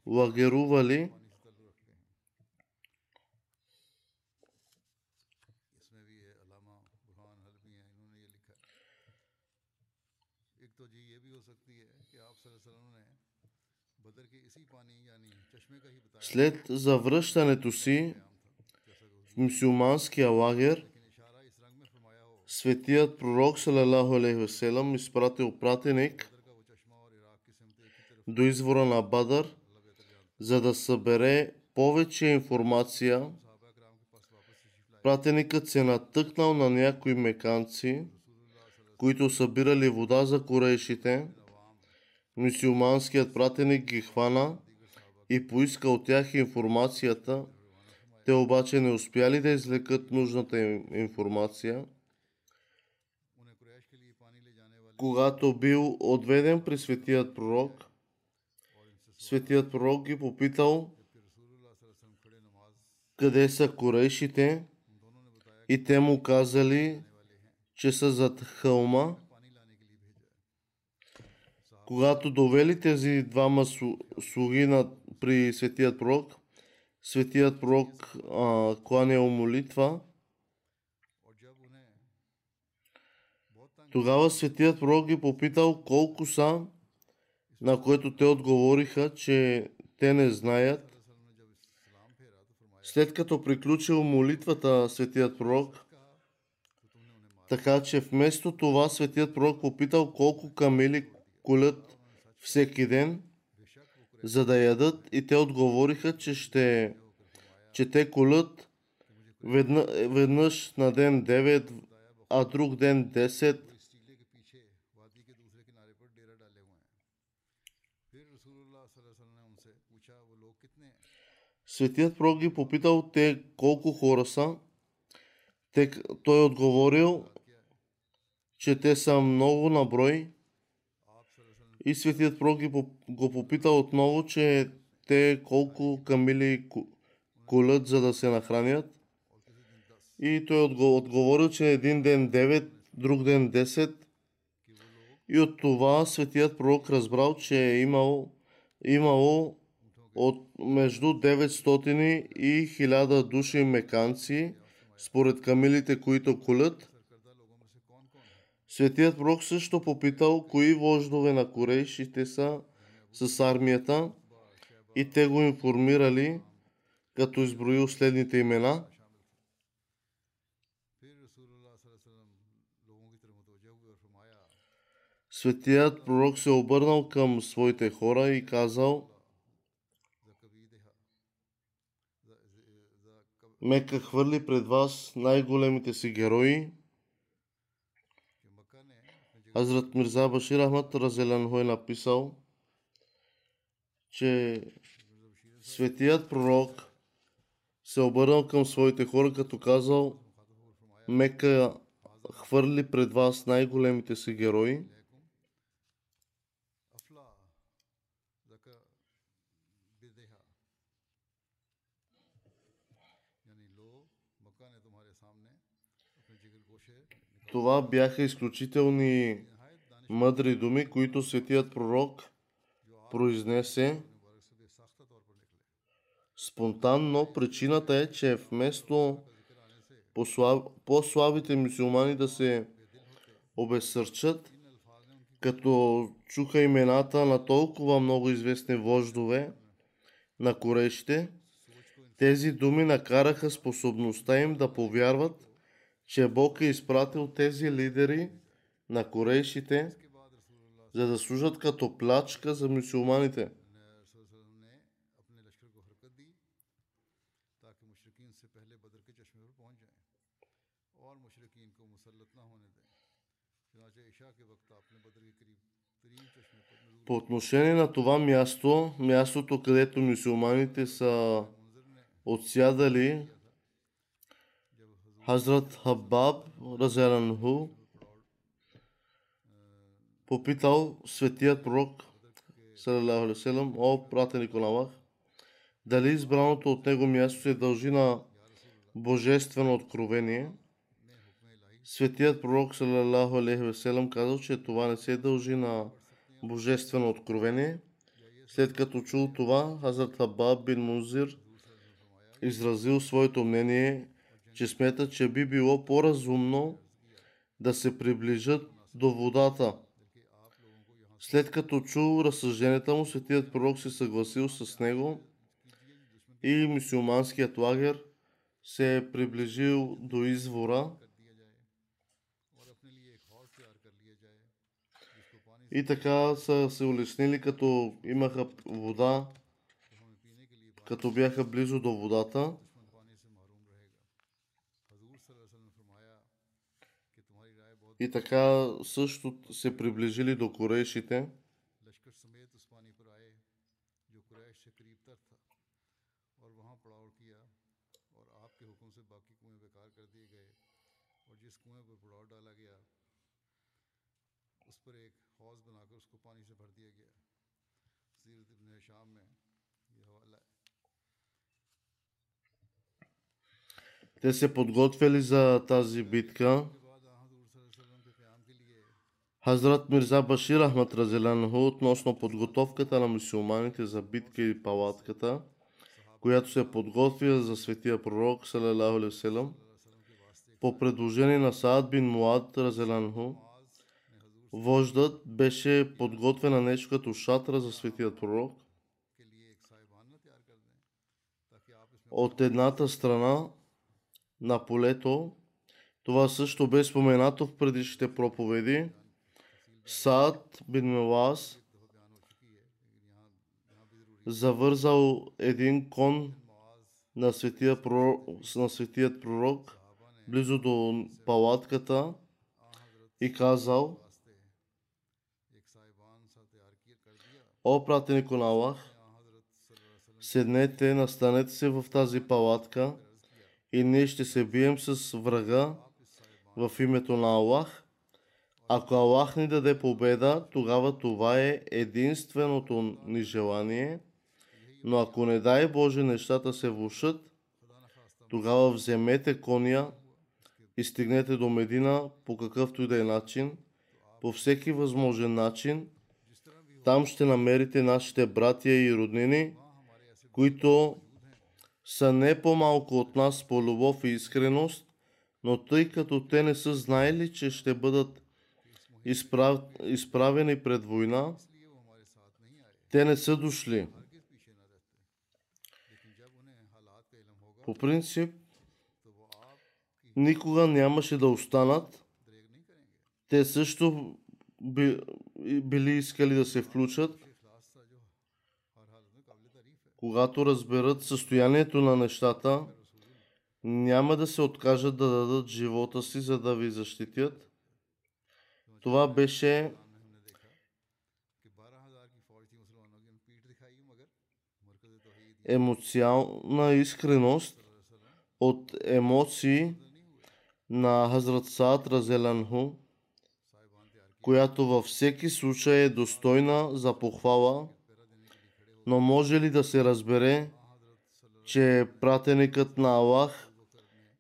лагерували. 0.07 1.11
След 16.21 16.67
завръщането 16.69 17.73
си 17.73 18.15
в 19.27 19.37
мусулманския 19.37 20.31
лагер, 20.31 20.90
Светият 22.53 23.19
пророк 23.19 23.59
Салалаху 23.59 24.15
Алейхиселам 24.15 24.95
изпратил 24.95 25.59
пратеник 25.59 26.31
до 28.29 28.43
извора 28.43 28.85
на 28.85 29.03
Бадър, 29.03 29.57
за 30.41 30.61
да 30.61 30.75
събере 30.75 31.51
повече 31.75 32.27
информация. 32.27 33.31
Пратеникът 35.03 35.69
се 35.69 35.85
натъкнал 35.85 36.55
на 36.55 36.71
някои 36.71 37.15
меканци, 37.15 38.05
които 38.97 39.31
събирали 39.31 39.89
вода 39.89 40.27
за 40.27 40.47
корейшите. 40.47 41.29
мусулманският 42.37 43.35
пратеник 43.35 43.85
ги 43.85 44.01
хвана 44.01 44.59
и 45.29 45.47
поиска 45.47 45.89
от 45.89 46.07
тях 46.07 46.35
информацията. 46.35 47.45
Те 48.27 48.33
обаче 48.33 48.81
не 48.81 48.93
успяли 48.93 49.41
да 49.41 49.51
извлекат 49.51 50.11
нужната 50.11 50.59
им 50.59 50.85
информация– 50.93 51.85
когато 55.01 55.55
бил 55.55 55.97
отведен 56.01 56.61
при 56.61 56.79
светият 56.79 57.35
пророк, 57.35 57.85
светият 59.19 59.71
пророк 59.71 60.07
ги 60.07 60.19
попитал 60.19 60.91
къде 63.17 63.49
са 63.49 63.73
корейшите 63.77 64.65
и 65.69 65.85
те 65.85 66.01
му 66.01 66.23
казали, 66.23 67.03
че 67.75 67.93
са 67.93 68.13
зад 68.13 68.41
хълма. 68.41 69.17
Когато 71.87 72.31
довели 72.31 72.81
тези 72.81 73.23
двама 73.23 73.67
слуги 74.21 74.67
на, 74.67 74.91
при 75.21 75.53
светият 75.53 75.99
пророк, 75.99 76.33
светият 77.03 77.61
пророк 77.61 78.17
кланял 78.85 79.29
молитва– 79.29 80.01
Тогава 83.93 84.31
светият 84.31 84.81
пророк 84.81 85.07
ги 85.07 85.21
попитал 85.21 85.83
колко 85.83 86.27
са, 86.27 86.61
на 87.61 87.83
което 87.83 88.17
те 88.17 88.25
отговориха, 88.25 89.15
че 89.15 89.69
те 89.99 90.15
не 90.15 90.31
знаят. 90.31 90.97
След 92.83 93.15
като 93.15 93.43
приключил 93.43 94.03
молитвата 94.03 94.89
светият 94.89 95.39
пророк, 95.39 95.87
така 97.49 97.83
че 97.83 98.01
вместо 98.01 98.57
това 98.57 98.89
светият 98.89 99.35
пророк 99.35 99.61
попитал 99.61 100.13
колко 100.13 100.55
камели 100.55 101.09
колят 101.43 101.99
всеки 102.39 102.87
ден, 102.87 103.23
за 104.23 104.45
да 104.45 104.59
ядат 104.59 105.09
и 105.13 105.27
те 105.27 105.37
отговориха, 105.37 106.17
че, 106.17 106.35
ще, 106.35 106.95
че 107.73 107.91
те 107.91 108.11
колят 108.11 108.69
веднъж 109.45 110.75
на 110.77 110.93
ден 110.93 111.25
9, 111.25 111.73
а 112.31 112.45
друг 112.45 112.77
ден 112.77 113.11
10, 113.11 113.70
Светият 121.81 122.19
пророк 122.19 122.41
ги 122.41 122.55
попитал 122.55 123.11
те 123.13 123.43
колко 123.57 123.93
хора 123.93 124.27
са. 124.27 124.57
Те, 125.73 125.91
той 126.25 126.45
отговорил, 126.45 127.25
че 128.59 128.81
те 128.81 128.97
са 128.97 129.21
много 129.21 129.71
на 129.71 129.85
брой. 129.85 130.31
И 131.85 131.95
светият 131.95 132.39
пророк 132.39 132.69
го 133.09 133.31
попитал 133.31 133.79
отново, 133.79 134.27
че 134.27 134.71
те 135.07 135.41
колко 135.45 136.05
камили 136.05 136.69
колят, 137.47 137.87
за 137.87 138.01
да 138.01 138.15
се 138.15 138.29
нахранят. 138.29 138.95
И 140.23 140.45
той 140.47 140.57
отго- 140.57 140.97
отговорил, 140.97 141.49
че 141.49 141.73
един 141.73 142.03
ден 142.03 142.31
9, 142.31 142.71
друг 142.95 143.23
ден 143.23 143.53
10. 143.53 143.95
И 145.29 145.39
от 145.39 145.59
това 145.59 146.07
светият 146.07 146.59
пророк 146.59 146.91
разбрал, 146.91 147.37
че 147.37 147.71
е 147.71 147.81
имал, 147.81 148.33
имало 148.85 149.60
от 150.21 150.49
между 150.59 151.07
900 151.07 152.27
и 152.37 152.69
1000 152.69 153.29
души 153.29 153.65
меканци, 153.65 154.55
според 154.97 155.43
камилите, 155.43 156.01
които 156.01 156.41
кулят. 156.41 156.91
Светият 158.69 159.17
пророк 159.17 159.43
също 159.43 159.81
попитал 159.81 160.47
кои 160.47 160.75
вождове 160.75 161.33
на 161.33 161.51
корейшите 161.51 162.27
са 162.27 162.61
с 163.13 163.41
армията 163.41 164.11
и 164.97 165.11
те 165.11 165.27
го 165.27 165.41
информирали, 165.41 166.41
като 167.15 167.41
изброил 167.41 167.89
следните 167.89 168.39
имена. 168.39 168.85
Светият 175.31 176.05
пророк 176.05 176.39
се 176.39 176.51
обърнал 176.51 177.09
към 177.09 177.43
своите 177.43 177.91
хора 177.91 178.29
и 178.29 178.47
казал, 178.47 179.10
Мека 183.63 184.01
хвърли 184.01 184.47
пред 184.47 184.67
вас 184.67 185.13
най-големите 185.17 185.95
си 185.95 186.11
герои. 186.11 186.71
Азрат 189.55 189.95
Мирза 189.95 190.29
Башир 190.29 190.67
Ахмад 190.67 190.95
Разелянхо 190.95 191.61
е 191.61 191.65
написал, 191.65 192.37
че 194.11 194.63
светият 195.63 196.29
пророк 196.29 196.91
се 197.85 198.01
е 198.01 198.03
обърнал 198.03 198.47
към 198.47 198.67
своите 198.67 199.07
хора, 199.07 199.33
като 199.33 199.59
казал 199.59 200.19
Мека 201.09 201.77
хвърли 202.33 202.91
пред 202.91 203.13
вас 203.13 203.47
най-големите 203.47 204.17
си 204.17 204.33
герои. 204.35 204.85
Това 217.53 217.83
бяха 217.83 218.23
изключителни 218.23 219.41
мъдри 220.09 220.57
думи, 220.57 220.87
които 220.87 221.23
светият 221.23 221.75
пророк 221.75 222.31
произнесе 223.11 224.03
спонтанно. 226.37 227.33
Причината 227.35 227.97
е, 227.97 228.11
че 228.11 228.37
вместо 228.37 229.19
по-слабите 230.85 231.57
мусулмани 231.57 232.17
да 232.17 232.29
се 232.29 232.67
обесърчат, 233.57 234.53
като 235.41 236.09
чуха 236.27 236.63
имената 236.63 237.25
на 237.25 237.45
толкова 237.45 238.01
много 238.01 238.31
известни 238.31 238.77
вождове 238.77 239.53
на 240.41 240.55
корещите, 240.59 241.29
тези 242.17 242.53
думи 242.53 242.85
накараха 242.85 243.51
способността 243.51 244.41
им 244.41 244.55
да 244.55 244.73
повярват– 244.73 245.47
че 246.11 246.29
Бог 246.29 246.61
е 246.61 246.65
изпратил 246.65 247.29
тези 247.29 247.73
лидери 247.73 248.31
на 248.89 249.11
корейшите, 249.11 249.97
за 250.95 251.07
да 251.07 251.19
служат 251.19 251.59
като 251.59 251.99
плачка 251.99 252.55
за 252.55 252.69
мусулманите. 252.69 253.51
По 267.07 267.17
отношение 267.17 267.75
на 267.75 267.93
това 267.93 268.19
място, 268.19 268.95
мястото, 268.99 269.63
където 269.63 270.01
мусулманите 270.01 270.87
са 270.87 271.45
отсядали 272.25 273.29
Хазрат 275.27 275.75
Хабаб 275.75 276.47
Разеланху 276.81 277.69
попитал 280.27 280.99
светият 281.07 281.65
пророк 281.65 282.03
салалаху 282.77 283.75
о 283.79 284.09
пратеник 284.11 284.55
на 284.55 284.91
дали 285.87 286.09
избраното 286.09 286.73
от 286.73 286.87
него 286.87 287.07
място 287.07 287.43
се 287.43 287.55
дължи 287.55 287.91
на 287.91 288.21
божествено 288.95 289.75
откровение. 289.75 290.51
Светият 291.85 292.43
пророк 292.43 292.75
салалаху 292.75 293.37
алейхи 293.37 293.63
казал, 294.11 294.39
че 294.39 294.63
това 294.63 294.87
не 294.87 294.97
се 294.97 295.17
дължи 295.17 295.57
на 295.57 295.91
божествено 296.43 297.11
откровение. 297.11 297.79
След 298.47 298.73
като 298.73 299.01
чул 299.01 299.33
това, 299.37 299.79
Хазрат 299.81 300.17
Хабаб 300.17 300.65
бин 300.65 300.81
Мунзир 300.81 301.39
изразил 302.43 303.01
своето 303.01 303.45
мнение, 303.45 304.09
че 304.61 304.67
смятат, 304.67 305.13
че 305.13 305.29
би 305.29 305.47
било 305.47 305.85
по-разумно 305.85 306.83
да 307.61 307.75
се 307.75 307.99
приближат 307.99 308.71
до 308.95 309.15
водата. 309.15 309.79
След 311.19 311.51
като 311.51 311.81
чул 311.81 312.25
разсъжденията 312.25 312.95
му, 312.95 313.07
светият 313.07 313.53
пророк 313.53 313.79
се 313.79 313.91
съгласил 313.91 314.49
с 314.49 314.79
него 314.81 315.21
и 316.43 316.67
мусулманският 316.69 317.59
лагер 317.59 318.03
се 318.63 318.97
е 318.97 319.13
приближил 319.13 319.97
до 320.01 320.25
извора. 320.25 320.97
И 325.73 325.85
така 325.87 326.37
са 326.37 326.71
се 326.71 326.85
улеснили, 326.85 327.41
като 327.41 327.99
имаха 328.05 328.49
вода, 328.67 329.33
като 330.87 331.11
бяха 331.11 331.45
близо 331.45 331.81
до 331.81 331.97
водата. 331.97 332.57
и 338.01 338.11
така 338.11 338.69
също 338.85 339.39
се 339.53 339.77
приближили 339.77 340.37
до 340.37 340.53
корейшите. 340.53 341.29
Те 364.21 364.33
се 364.33 364.55
подготвяли 364.55 365.23
за 365.23 365.67
тази 365.67 366.03
битка. 366.03 366.69
Хазрат 369.51 369.89
Мирза 369.91 370.23
Башир 370.23 370.61
Ахмад 370.61 370.95
Разелян 370.95 371.45
относно 371.55 372.19
подготовката 372.19 373.01
на 373.01 373.09
мусулманите 373.09 373.87
за 373.87 374.03
битка 374.03 374.43
и 374.43 374.63
палатката, 374.63 375.41
която 376.21 376.51
се 376.51 376.71
подготвя 376.71 377.43
за 377.43 377.57
светия 377.57 378.03
пророк 378.03 378.47
Салалаху 378.47 379.53
по 380.61 380.79
предложение 380.79 381.39
на 381.39 381.53
Саад 381.53 381.91
бин 381.91 382.11
Муад 382.11 382.59
Разелянху, 382.59 383.35
вождът 384.53 385.23
беше 385.27 385.95
подготвена 385.99 386.61
нещо 386.61 386.89
като 386.89 387.15
шатра 387.15 387.61
за 387.61 387.73
светия 387.73 388.15
пророк. 388.15 388.59
От 392.11 392.41
едната 392.41 392.89
страна 392.89 393.47
на 394.41 394.67
полето, 394.67 395.33
това 396.03 396.29
също 396.29 396.67
бе 396.67 396.85
споменато 396.85 397.47
в 397.47 397.57
предишните 397.57 398.15
проповеди– 398.15 398.91
Саад 399.87 400.63
бин 400.69 400.93
Мавас 400.93 401.61
завързал 404.27 405.27
един 405.39 405.91
кон 405.91 406.35
на 407.17 407.33
светия 407.33 407.83
пророк, 407.83 408.29
на 408.57 408.69
светият 408.69 409.23
пророк 409.23 409.79
близо 410.29 410.59
до 410.59 411.05
палатката 411.27 412.15
и 413.21 413.33
казал 413.33 414.01
О 417.65 417.85
пратенико 417.85 418.37
на 418.37 418.45
Аллах, 418.45 418.97
седнете, 420.21 420.95
настанете 420.95 421.51
се 421.51 421.69
в 421.69 421.85
тази 421.91 422.21
палатка 422.21 422.97
и 423.73 423.85
ние 423.85 424.07
ще 424.07 424.25
се 424.25 424.45
бием 424.45 424.79
с 424.79 425.19
врага 425.19 425.75
в 426.57 426.73
името 426.79 427.17
на 427.17 427.29
Аллах 427.29 427.80
ако 428.73 428.95
Аллах 428.95 429.37
ни 429.37 429.49
даде 429.49 429.79
победа, 429.79 430.47
тогава 430.53 430.99
това 430.99 431.41
е 431.41 431.61
единственото 431.71 432.97
ни 433.07 433.23
желание. 433.23 433.99
Но 434.85 434.99
ако 434.99 435.27
не 435.27 435.41
дай 435.41 435.69
Боже 435.69 436.03
нещата 436.03 436.53
се 436.53 436.71
влушат, 436.71 437.21
тогава 438.29 438.73
вземете 438.73 439.41
коня 439.41 439.91
и 440.77 440.85
стигнете 440.85 441.37
до 441.37 441.49
Медина 441.49 442.11
по 442.25 442.37
какъвто 442.37 442.83
и 442.83 442.87
да 442.87 443.01
е 443.01 443.05
начин, 443.05 443.53
по 444.21 444.33
всеки 444.33 444.73
възможен 444.73 445.35
начин. 445.35 445.89
Там 446.85 447.07
ще 447.07 447.25
намерите 447.25 447.83
нашите 447.83 448.27
братия 448.27 448.87
и 448.87 448.95
роднини, 448.95 449.53
които 450.33 450.97
са 451.85 452.13
не 452.13 452.43
по-малко 452.43 452.99
от 452.99 453.17
нас 453.17 453.45
по 453.49 453.63
любов 453.63 454.05
и 454.05 454.09
искреност, 454.09 454.87
но 455.45 455.65
тъй 455.65 455.89
като 455.89 456.27
те 456.27 456.43
не 456.43 456.55
са 456.55 456.75
знаели, 456.75 457.33
че 457.33 457.51
ще 457.51 457.75
бъдат 457.75 458.20
изправ... 459.05 459.61
изправени 459.83 460.63
пред 460.63 460.85
война, 460.85 461.35
те 462.91 463.05
не 463.05 463.17
са 463.17 463.37
дошли. 463.37 463.89
По 467.65 467.75
принцип, 467.75 468.35
никога 470.17 470.67
нямаше 470.67 471.19
да 471.19 471.29
останат. 471.29 472.07
Те 473.29 473.45
също 473.45 474.17
би, 474.63 475.01
били 475.63 475.91
искали 475.91 476.35
да 476.35 476.45
се 476.45 476.63
включат. 476.63 477.27
Когато 479.97 480.47
разберат 480.47 481.03
състоянието 481.03 481.81
на 481.81 481.97
нещата, 481.97 482.67
няма 483.65 484.17
да 484.17 484.27
се 484.27 484.43
откажат 484.43 484.97
да 484.97 485.09
дадат 485.09 485.47
живота 485.47 486.03
си, 486.03 486.21
за 486.21 486.39
да 486.41 486.57
ви 486.57 486.71
защитят. 486.71 487.50
Това 488.81 489.09
беше 489.09 489.73
емоционална 495.45 496.73
искреност 496.73 497.65
от 498.41 498.73
емоции 498.85 499.75
на 500.71 501.09
Хазрат 501.13 501.45
Саад 501.45 501.87
Разелянху, 501.87 502.73
която 504.23 504.67
във 504.67 504.85
всеки 504.85 505.31
случай 505.31 505.77
е 505.77 505.89
достойна 505.89 506.79
за 506.79 506.99
похвала, 506.99 507.69
но 508.87 509.01
може 509.01 509.41
ли 509.41 509.51
да 509.51 509.65
се 509.65 509.85
разбере, 509.85 510.51
че 511.45 511.89
пратеникът 512.01 512.79
на 512.79 512.89
Аллах 512.89 513.49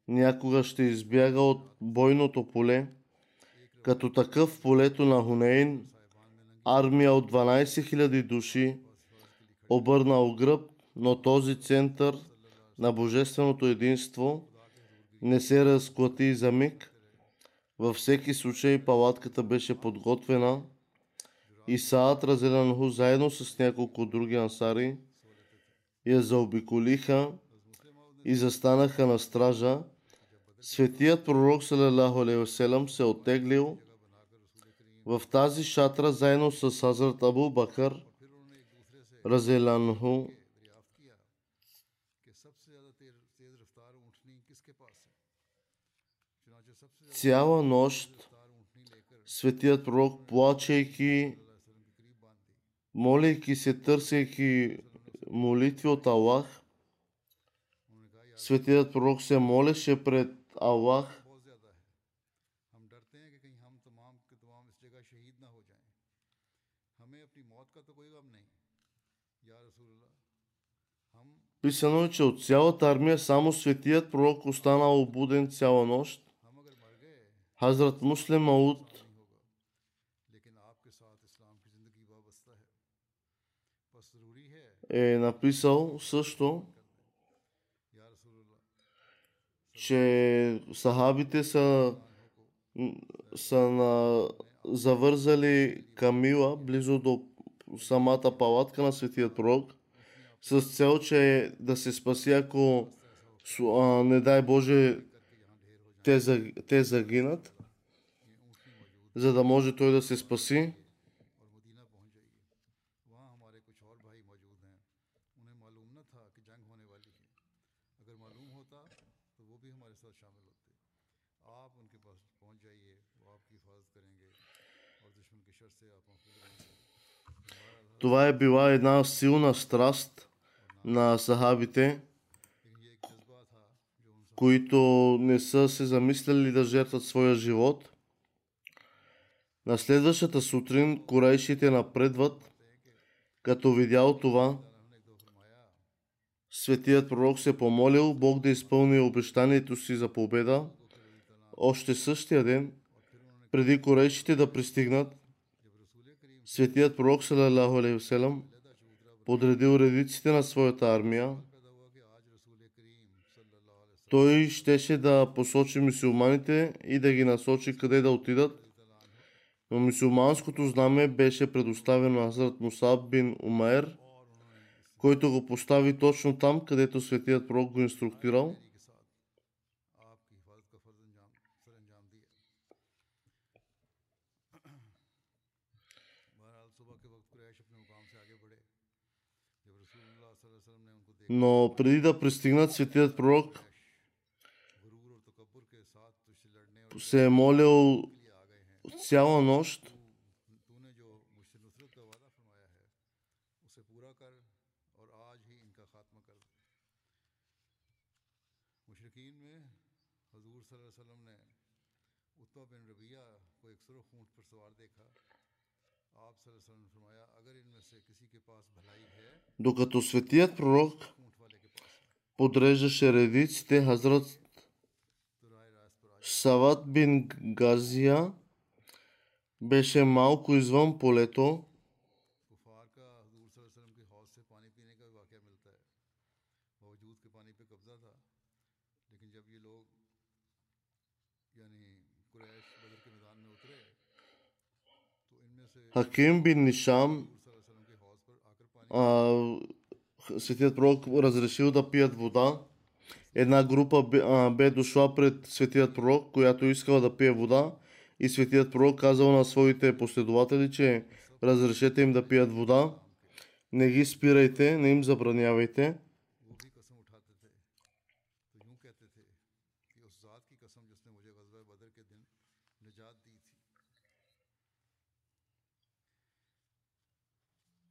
някога 0.09 0.65
ще 0.65 0.83
избяга 0.83 1.41
от 1.41 1.63
бойното 1.81 2.51
поле– 2.51 2.87
като 3.83 4.13
такъв 4.13 4.51
в 4.51 4.61
полето 4.61 5.05
на 5.05 5.23
Хунейн, 5.23 5.87
армия 6.65 7.13
от 7.13 7.33
12 7.33 7.65
000 7.65 8.23
души, 8.23 8.79
обърнал 9.69 10.35
гръб, 10.35 10.71
но 10.97 11.23
този 11.23 11.61
център 11.61 12.19
на 12.79 12.93
божественото 12.93 13.67
единство 13.67 14.49
не 15.23 15.41
се 15.41 15.65
разклати 15.65 16.35
за 16.35 16.53
миг. 16.53 16.93
Във 17.79 17.97
всеки 17.97 18.35
случай 18.35 18.85
палатката 18.85 19.43
беше 19.43 19.81
подготвена 19.81 20.63
и 21.69 21.79
Саат 21.79 22.25
Разелянху 22.25 22.89
заедно 22.89 23.31
с 23.31 23.59
няколко 23.59 24.07
други 24.07 24.37
ансари 24.37 24.97
я 26.07 26.23
заобиколиха 26.23 27.29
и 28.25 28.35
застанаха 28.35 29.07
на 29.07 29.19
стража. 29.19 29.79
Светият 30.61 31.25
пророк 31.25 31.63
Салалаху 31.63 32.21
Алейхиселам 32.21 32.89
се 32.89 33.05
оттеглил 33.05 33.79
в 35.07 35.23
тази 35.31 35.65
шатра 35.65 36.13
заедно 36.13 36.51
с 36.51 36.81
Хазрат 36.81 37.23
Абу 37.23 37.51
Бакър 37.51 38.05
Разеланху 39.27 40.29
цяла 47.11 47.63
нощ 47.63 48.31
светият 49.27 49.85
пророк, 49.85 50.27
плачейки, 50.27 51.35
молейки 52.95 53.57
се, 53.57 53.81
търсейки 53.81 54.79
молитви 55.31 55.89
от 55.89 56.07
Аллах, 56.07 56.63
светият 58.37 58.93
пророк 58.93 59.23
се 59.23 59.39
молеше 59.39 60.05
пред 60.05 60.40
Аллах 60.61 61.25
Писано 71.63 72.05
е, 72.05 72.11
че 72.11 72.23
от 72.23 72.45
цялата 72.45 72.91
армия 72.91 73.19
само 73.19 73.53
светият 73.53 74.11
пророк 74.11 74.47
останал 74.47 75.03
обуден 75.03 75.51
цяла 75.51 75.87
нощ. 75.87 76.27
Хазрат 77.59 78.03
Муслим 78.03 78.49
Ауд 78.49 79.05
е 84.91 85.19
написал 85.19 85.99
също, 85.99 86.70
че 89.81 90.61
сахабите 90.73 91.45
са, 91.45 91.95
са 93.37 93.59
на, 93.59 94.23
завързали 94.65 95.85
камила 95.95 96.57
близо 96.57 96.99
до 96.99 97.23
самата 97.79 98.39
палатка 98.39 98.83
на 98.83 98.93
светият 98.93 99.37
пророк 99.37 99.73
с 100.43 100.61
цел, 100.61 100.99
че 100.99 101.53
да 101.61 101.77
се 101.77 101.93
спаси, 101.93 102.33
ако 102.33 102.89
а, 103.61 104.05
не 104.05 104.21
дай 104.21 104.43
Боже 104.43 104.99
те, 106.03 106.21
те 106.69 106.85
загинат, 106.85 107.53
за 109.15 109.33
да 109.33 109.45
може 109.45 109.77
той 109.77 109.93
да 109.93 110.03
се 110.03 110.17
спаси. 110.17 110.73
Това 128.01 128.27
е 128.27 128.33
била 128.33 128.71
една 128.71 129.05
силна 129.05 129.55
страст 129.55 130.29
на 130.85 131.19
сахабите, 131.19 132.01
които 134.37 134.79
не 135.21 135.41
са 135.41 135.69
се 135.69 135.87
замисляли 135.87 136.53
да 136.53 136.65
жертват 136.65 137.05
своя 137.05 137.35
живот. 137.35 137.91
На 139.67 139.79
следващата 139.79 140.41
сутрин 140.41 141.07
корейшите 141.07 141.71
напредват. 141.71 142.51
Като 143.43 143.73
видял 143.73 144.19
това, 144.19 144.59
светият 146.51 147.09
пророк 147.09 147.39
се 147.39 147.59
помолил 147.59 148.15
Бог 148.15 148.43
да 148.43 148.49
изпълни 148.49 149.01
обещанието 149.01 149.77
си 149.77 149.97
за 149.97 150.13
победа. 150.13 150.67
Още 151.57 151.95
същия 151.95 152.45
ден, 152.45 152.73
преди 153.51 153.83
корейшите 153.83 154.37
да 154.37 154.53
пристигнат, 154.53 155.20
Светият 156.53 156.97
пророк 156.97 157.25
салалаху 157.25 157.79
алейхи 157.79 158.43
подредил 159.27 159.79
редиците 159.79 160.33
на 160.33 160.43
своята 160.43 160.95
армия. 160.95 161.37
Той 164.09 164.49
щеше 164.49 164.99
да 164.99 165.33
посочи 165.35 165.81
мусулманите 165.81 166.73
и 166.85 166.99
да 166.99 167.13
ги 167.13 167.25
насочи 167.25 167.77
къде 167.77 168.03
да 168.03 168.11
отидат. 168.11 168.67
Но 169.71 169.79
мусулманското 169.79 170.67
знаме 170.67 171.09
беше 171.09 171.53
предоставено 171.53 172.21
на 172.21 172.27
Хазрат 172.27 172.61
Мусаб 172.61 173.11
бин 173.11 173.37
Умайр, 173.43 173.97
който 174.99 175.31
го 175.31 175.47
постави 175.47 175.99
точно 175.99 176.39
там, 176.39 176.61
където 176.65 177.01
светият 177.01 177.49
пророк 177.49 177.73
го 177.73 177.81
инструктирал– 177.81 178.57
Но 191.33 191.75
преди 191.77 192.01
да 192.01 192.21
пристигнат, 192.21 192.73
светият 192.73 193.17
пророк 193.17 193.61
се 196.99 197.25
е 197.25 197.29
молил 197.29 198.03
цяла 199.07 199.43
нощ. 199.43 199.95
Докато 219.59 220.03
светият 220.03 220.57
пророк 220.57 221.20
подреждаше 222.41 223.13
ревиците, 223.13 223.85
Хазрат 223.85 224.41
Сават 226.23 226.93
бин 226.93 227.29
Газия 227.45 228.33
беше 229.61 230.05
малко 230.05 230.55
извън 230.55 230.99
полето. 230.99 231.65
Хаким 245.93 246.43
бин 246.43 246.65
Нишам 246.65 247.29
светият 250.39 250.77
пророк 250.77 251.07
разрешил 251.07 251.71
да 251.71 251.91
пият 251.91 252.15
вода, 252.15 252.61
една 253.35 253.65
група 253.65 254.03
бе, 254.03 254.21
а, 254.25 254.51
бе 254.51 254.71
дошла 254.71 255.15
пред 255.15 255.47
светият 255.47 255.95
пророк, 255.95 256.33
която 256.33 256.65
искала 256.65 257.01
да 257.01 257.17
пие 257.17 257.31
вода. 257.31 257.73
И 258.23 258.29
светият 258.29 258.73
пророк 258.73 259.01
казал 259.01 259.33
на 259.33 259.45
своите 259.45 259.99
последователи, 259.99 260.71
че 260.71 261.05
разрешете 261.43 262.03
им 262.03 262.13
да 262.13 262.29
пият 262.29 262.53
вода, 262.53 262.95
не 263.73 263.91
ги 263.91 264.05
спирайте, 264.05 264.79
не 264.79 264.91
им 264.91 265.05
забранявайте. 265.05 265.95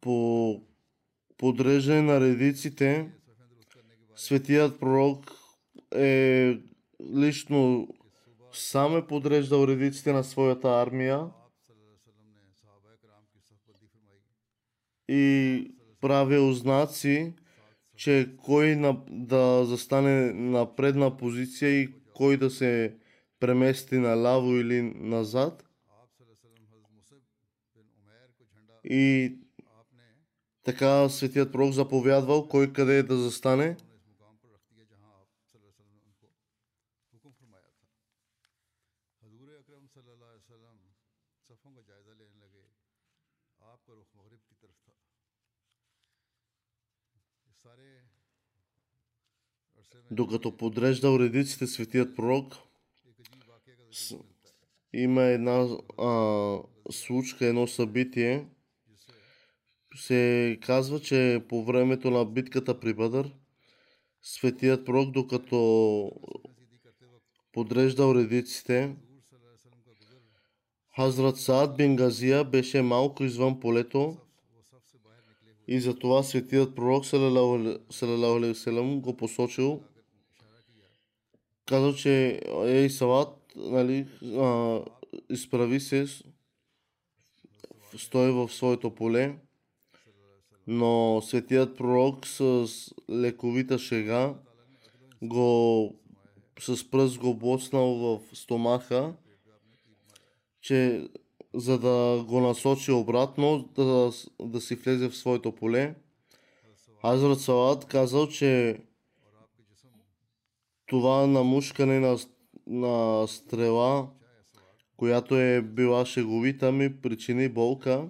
По 0.01 0.68
подреждане 1.39 2.01
на 2.01 2.19
редиците, 2.19 3.11
светият 4.15 4.79
пророк 4.79 5.31
е 5.95 6.57
лично 7.15 7.87
сам 8.51 8.97
е 8.97 9.07
подреждал 9.07 9.67
редиците 9.67 10.13
на 10.13 10.23
своята 10.23 10.81
армия 10.81 11.29
и 15.07 15.75
правил 16.01 16.53
знаци, 16.53 17.33
че 17.95 18.35
кой 18.37 18.75
на, 18.75 19.03
да 19.09 19.65
застане 19.65 20.33
на 20.33 20.75
предна 20.75 21.17
позиция 21.17 21.81
и 21.81 21.89
кой 22.13 22.37
да 22.37 22.49
се 22.49 22.97
премести 23.39 23.97
наляво 23.97 24.55
или 24.55 24.81
назад. 24.81 25.63
И 28.83 29.35
така 30.69 31.09
светият 31.09 31.51
пророк 31.51 31.73
заповядвал 31.73 32.47
кой 32.47 32.73
къде 32.73 32.97
е 32.97 33.03
да 33.03 33.17
застане. 33.17 33.77
Докато 50.11 50.57
подрежда 50.57 51.19
редиците 51.19 51.67
светият 51.67 52.15
пророк, 52.15 52.55
има 54.93 55.21
една 55.21 55.67
а, 55.97 56.57
случка, 56.91 57.45
едно 57.45 57.67
събитие– 57.67 58.47
се 59.95 60.57
казва, 60.61 60.99
че 60.99 61.43
по 61.49 61.63
времето 61.63 62.11
на 62.11 62.25
битката 62.25 62.79
при 62.79 62.93
Бадър, 62.93 63.31
светият 64.21 64.85
пророк, 64.85 65.11
докато 65.11 66.11
подреждал 67.51 68.15
редиците, 68.15 68.95
Хазрат 70.95 71.37
Саад 71.37 71.77
бин 71.77 71.95
Газия 71.95 72.43
беше 72.43 72.81
малко 72.81 73.23
извън 73.23 73.59
полето 73.59 74.17
и 75.67 75.79
затова 75.79 76.23
светият 76.23 76.75
пророк 76.75 77.05
го 79.01 79.17
посочил 79.17 79.81
каза, 81.69 81.95
че 81.95 82.41
Ейсават 82.65 83.29
нали, 83.55 84.07
изправи 85.29 85.79
се 85.79 86.05
стое 87.97 88.31
в 88.31 88.49
своето 88.49 88.95
поле. 88.95 89.35
Но 90.71 91.21
светият 91.21 91.77
пророк 91.77 92.27
с 92.27 92.67
лековита 93.09 93.79
шега 93.79 94.33
го 95.21 95.95
с 96.59 96.91
пръст 96.91 97.19
го 97.19 97.33
боснал 97.33 97.95
в 97.95 98.19
стомаха, 98.33 99.13
че 100.61 101.07
за 101.53 101.79
да 101.79 102.23
го 102.23 102.39
насочи 102.39 102.91
обратно, 102.91 103.69
да, 103.75 104.11
да 104.41 104.61
си 104.61 104.75
влезе 104.75 105.09
в 105.09 105.17
своето 105.17 105.51
поле. 105.51 105.95
Азрат 107.03 107.39
Салат 107.39 107.85
казал, 107.85 108.27
че 108.27 108.81
това 110.85 111.27
намушкане 111.27 111.99
на, 111.99 112.17
на 112.67 113.27
стрела, 113.27 114.09
която 114.97 115.37
е 115.39 115.61
била 115.61 116.05
шеговита 116.05 116.71
ми, 116.71 117.01
причини 117.01 117.49
болка 117.49 118.09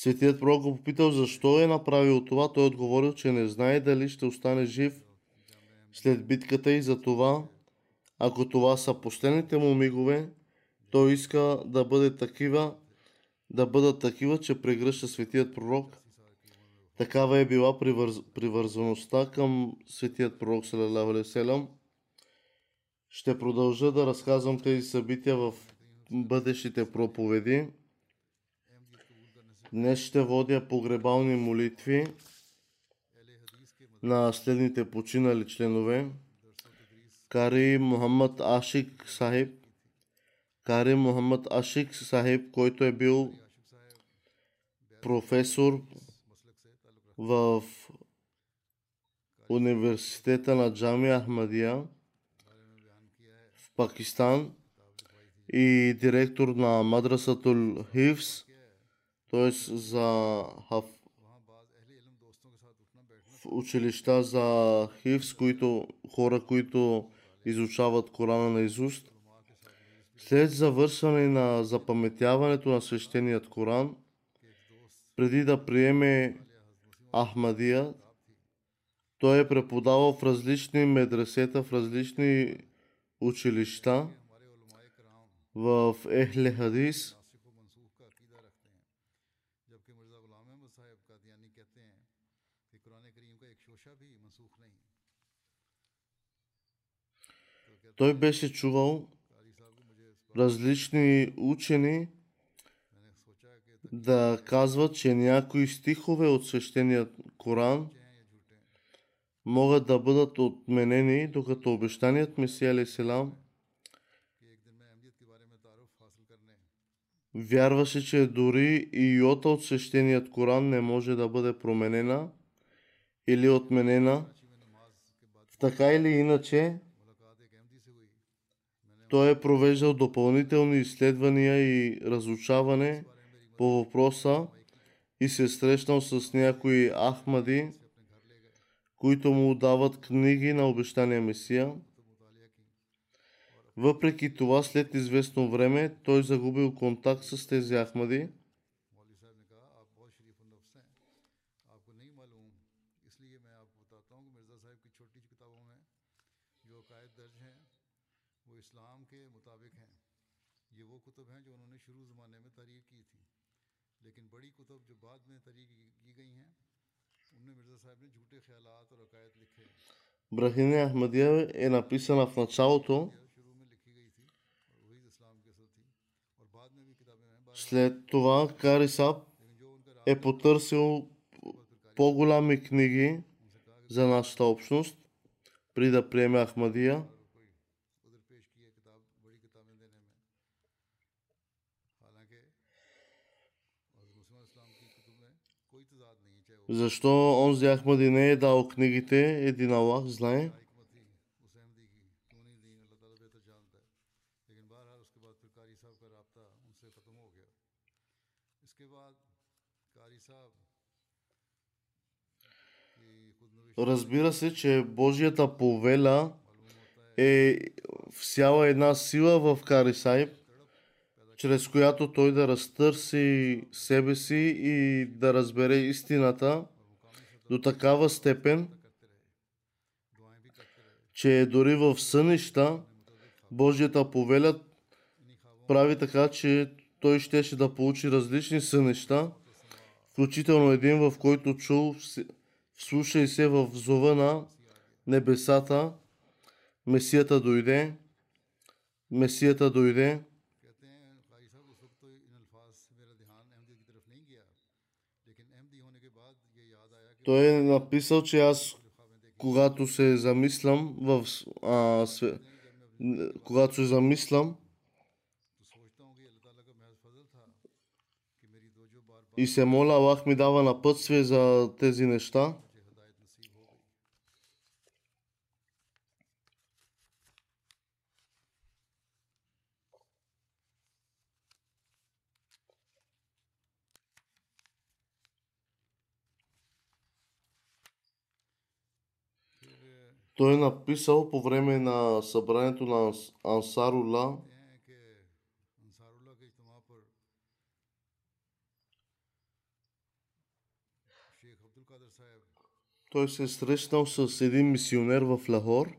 Светият 0.00 0.40
пророк 0.40 0.62
го 0.62 0.76
попитал 0.76 1.10
защо 1.10 1.60
е 1.60 1.66
направил 1.66 2.24
това. 2.24 2.52
Той 2.52 2.66
отговорил, 2.66 3.12
че 3.12 3.32
не 3.32 3.48
знае 3.48 3.80
дали 3.80 4.08
ще 4.08 4.26
остане 4.26 4.64
жив 4.64 5.02
след 5.92 6.26
битката 6.26 6.72
и 6.72 6.82
за 6.82 7.00
това, 7.00 7.44
ако 8.18 8.48
това 8.48 8.76
са 8.76 8.94
последните 8.94 9.58
му 9.58 9.74
мигове, 9.74 10.30
той 10.90 11.12
иска 11.12 11.62
да 11.66 11.84
бъде 11.84 12.16
такива, 12.16 12.74
да 13.50 13.66
бъдат 13.66 13.98
такива, 13.98 14.38
че 14.38 14.62
прегръща 14.62 15.08
светият 15.08 15.54
пророк. 15.54 15.96
Такава 16.96 17.38
е 17.38 17.44
била 17.44 17.78
привърз... 17.78 18.20
привързаността 18.34 19.30
към 19.30 19.72
светият 19.86 20.38
пророк 20.38 20.66
салалаху 20.66 21.10
алейхи 21.10 21.28
ва 21.28 21.32
салям. 21.32 21.68
Ще 23.08 23.38
продължа 23.38 23.92
да 23.92 24.06
разказвам 24.06 24.60
тези 24.60 24.82
събития 24.82 25.36
в 25.36 25.54
бъдещите 26.10 26.92
проповеди. 26.92 27.66
Днес 29.72 29.98
ще 29.98 30.22
водя 30.22 30.68
погребални 30.68 31.36
молитви 31.36 32.06
на 34.02 34.32
следните 34.32 34.90
починали 34.90 35.46
членове. 35.46 36.10
Кари 37.28 37.78
Мухаммад 37.78 38.40
Ашик 38.40 39.08
Сахиб. 39.08 39.66
Кари 40.64 40.94
Мухаммад 40.94 41.46
Ашик 41.50 41.94
Сахиб, 41.94 42.50
който 42.52 42.84
е 42.84 42.92
бил 42.92 43.32
професор 45.02 45.82
в 47.18 47.64
университета 49.48 50.54
на 50.54 50.74
Джами 50.74 51.08
Ахмадия 51.08 51.82
в 53.54 53.70
Пакистан 53.76 54.54
и 55.52 55.96
директор 56.00 56.48
на 56.48 56.82
Мадрасатул 56.82 57.84
Хивс 57.92 58.49
т.е. 59.30 59.50
за 59.76 60.44
хаф... 60.68 60.84
училища 63.44 64.22
за 64.22 64.88
хивс, 65.02 65.34
които, 65.34 65.88
хора, 66.14 66.40
които 66.46 67.10
изучават 67.44 68.10
Корана 68.10 68.50
на 68.50 68.60
Изуст. 68.60 69.12
След 70.16 70.50
завършване 70.50 71.28
на 71.28 71.64
запаметяването 71.64 72.68
на 72.68 72.80
свещеният 72.80 73.48
Коран, 73.48 73.96
преди 75.16 75.44
да 75.44 75.64
приеме 75.64 76.40
Ахмадия, 77.16 77.94
той 79.18 79.40
е 79.40 79.48
преподавал 79.48 80.12
в 80.12 80.22
различни 80.22 80.84
медресета, 80.84 81.62
в 81.62 81.72
различни 81.72 82.56
училища 83.20 84.08
в 85.54 85.96
Ехле 86.10 86.52
Хадис– 86.52 87.16
Той 98.00 98.14
беше 98.14 98.52
чувал 98.52 99.08
различни 100.36 101.32
учени 101.36 102.08
да 103.92 104.42
казват, 104.44 104.94
че 104.94 105.14
някои 105.14 105.66
стихове 105.66 106.26
от 106.26 106.46
свещения 106.46 107.08
Коран 107.38 107.88
могат 109.44 109.86
да 109.86 109.98
бъдат 109.98 110.38
отменени, 110.38 111.28
докато 111.28 111.72
обещаният 111.72 112.38
Месия 112.38 112.86
Селам 112.86 113.32
вярваше, 117.34 118.06
че 118.06 118.26
дори 118.26 118.90
и 118.92 119.14
йота 119.14 119.48
от 119.48 119.64
свещеният 119.64 120.30
Коран 120.30 120.68
не 120.68 120.80
може 120.80 121.14
да 121.14 121.28
бъде 121.28 121.58
променена 121.58 122.30
или 123.28 123.48
отменена. 123.48 124.26
Така 125.58 125.92
или 125.92 126.08
иначе, 126.08 126.80
той 129.10 129.30
е 129.30 129.40
провеждал 129.40 129.94
допълнителни 129.94 130.78
изследвания 130.78 131.58
и 131.58 132.00
разучаване 132.04 133.04
по 133.58 133.64
въпроса 133.64 134.46
и 135.20 135.28
се 135.28 135.44
е 135.44 135.48
срещнал 135.48 136.00
с 136.00 136.32
някои 136.32 136.90
ахмади, 136.90 137.68
които 138.96 139.30
му 139.32 139.54
дават 139.54 140.00
книги 140.00 140.52
на 140.52 140.68
обещания 140.68 141.22
Месия. 141.22 141.72
Въпреки 143.76 144.34
това, 144.34 144.62
след 144.62 144.94
известно 144.94 145.50
време, 145.50 145.94
той 146.04 146.22
загубил 146.22 146.74
контакт 146.74 147.24
с 147.24 147.46
тези 147.46 147.74
ахмади– 147.74 148.28
Брахин 170.32 170.88
Ахмадия 170.88 171.50
е 171.54 171.68
написана 171.68 172.26
в 172.26 172.36
началото, 172.36 173.12
след 177.54 178.06
това 178.06 178.48
Карисап 178.58 179.26
е 180.06 180.20
потърсил 180.20 181.10
по-голями 181.96 182.62
книги 182.62 183.20
за 183.88 184.06
нашата 184.06 184.44
общност, 184.44 184.98
при 185.74 185.90
да 185.90 186.10
приеме 186.10 186.46
Ахмадия. 186.46 187.04
Защо 196.70 197.44
онзи 197.44 197.66
Ахмади 197.66 198.10
не 198.10 198.30
е 198.30 198.36
дал 198.36 198.68
книгите, 198.68 199.46
един 199.46 199.72
Аллах 199.72 200.04
знае. 200.04 200.50
Разбира 213.78 214.32
се, 214.32 214.54
че 214.54 214.84
Божията 214.88 215.56
повеля 215.56 216.32
е 217.16 217.58
всяла 218.12 218.68
една 218.68 218.94
сила 218.94 219.40
в 219.40 219.62
Кари 219.64 219.94
Сайб 219.94 220.39
чрез 221.40 221.68
която 221.68 222.12
той 222.12 222.32
да 222.32 222.48
разтърси 222.48 223.62
себе 223.72 224.16
си 224.16 224.54
и 224.58 225.06
да 225.06 225.34
разбере 225.34 225.76
истината 225.76 226.64
до 227.50 227.60
такава 227.60 228.10
степен, 228.10 228.68
че 231.14 231.40
е 231.40 231.46
дори 231.46 231.74
в 231.74 232.00
сънища 232.00 232.80
Божията 233.50 234.10
повеля 234.10 234.60
прави 235.68 235.98
така, 235.98 236.28
че 236.28 236.72
той 237.00 237.18
щеше 237.18 237.56
да 237.56 237.74
получи 237.74 238.10
различни 238.10 238.60
сънища, 238.60 239.30
включително 240.12 240.72
един, 240.72 240.98
в 240.98 241.18
който 241.18 241.56
чул 241.56 241.94
Слушай 242.78 243.28
се 243.28 243.48
в 243.48 243.70
зова 243.72 244.14
на 244.14 244.44
небесата, 245.06 245.92
Месията 246.86 247.40
дойде, 247.40 247.94
Месията 249.10 249.70
дойде, 249.70 250.20
Той 257.24 257.46
е 257.46 257.62
написал, 257.62 258.22
че 258.22 258.40
аз, 258.40 258.76
когато 259.38 259.86
се 259.86 260.16
замислям 260.16 260.96
в... 261.00 261.26
А, 261.62 262.06
све, 262.06 262.38
когато 263.44 263.74
се 263.74 263.84
замислям 263.84 264.56
и 269.36 269.46
се 269.46 269.64
моля, 269.64 269.92
Аллах 269.92 270.26
ми 270.26 270.34
дава 270.34 270.62
напътствие 270.62 271.24
за 271.24 271.70
тези 271.78 272.06
неща. 272.06 272.56
Той 290.40 290.54
е 290.54 290.56
написал 290.56 291.30
по 291.30 291.42
време 291.42 291.78
на 291.78 292.22
събранието 292.22 292.86
на 292.86 293.12
Ансарула 293.44 294.38
Той 303.10 303.28
се 303.28 303.42
е 303.42 303.48
срещнал 303.48 304.06
с 304.06 304.40
един 304.40 304.70
мисионер 304.70 305.22
в 305.22 305.40
Лахор. 305.48 305.96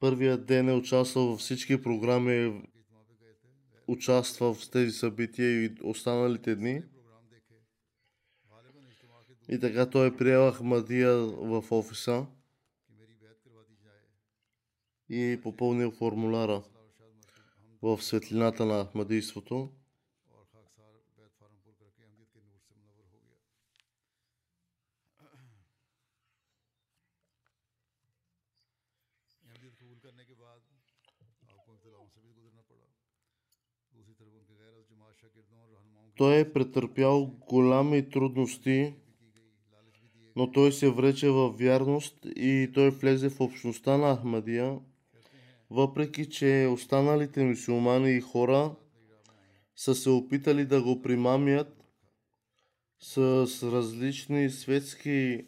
Първия 0.00 0.38
ден 0.38 0.68
е 0.68 0.72
участвал 0.72 1.26
във 1.26 1.40
всички 1.40 1.82
програми, 1.82 2.62
участвал 3.86 4.54
в 4.54 4.70
тези 4.70 4.92
събития 4.92 5.64
и 5.64 5.76
останалите 5.82 6.56
дни. 6.56 6.82
И 9.50 9.60
така 9.60 9.90
той 9.90 10.06
е 10.06 10.16
приел 10.16 10.52
Ахмадия 10.52 11.16
в 11.26 11.64
офиса 11.70 12.26
и 15.08 15.32
е 15.32 15.40
попълнил 15.40 15.90
формуляра 15.90 16.62
в 17.82 18.02
светлината 18.02 18.66
на 18.66 18.84
Ахмадийството. 18.84 19.72
Той 36.16 36.38
е 36.38 36.52
претърпял 36.52 37.26
големи 37.26 38.10
трудности 38.10 38.94
но 40.38 40.52
той 40.52 40.72
се 40.72 40.90
врече 40.90 41.28
във 41.28 41.58
вярност 41.58 42.16
и 42.36 42.70
той 42.74 42.90
влезе 42.90 43.28
в 43.28 43.40
общността 43.40 43.96
на 43.96 44.16
Ахмадия, 44.16 44.78
въпреки 45.70 46.30
че 46.30 46.68
останалите 46.72 47.44
мусулмани 47.44 48.16
и 48.16 48.20
хора 48.20 48.74
са 49.76 49.94
се 49.94 50.10
опитали 50.10 50.64
да 50.64 50.82
го 50.82 51.02
примамят 51.02 51.84
с 53.00 53.16
различни 53.62 54.50
светски 54.50 55.44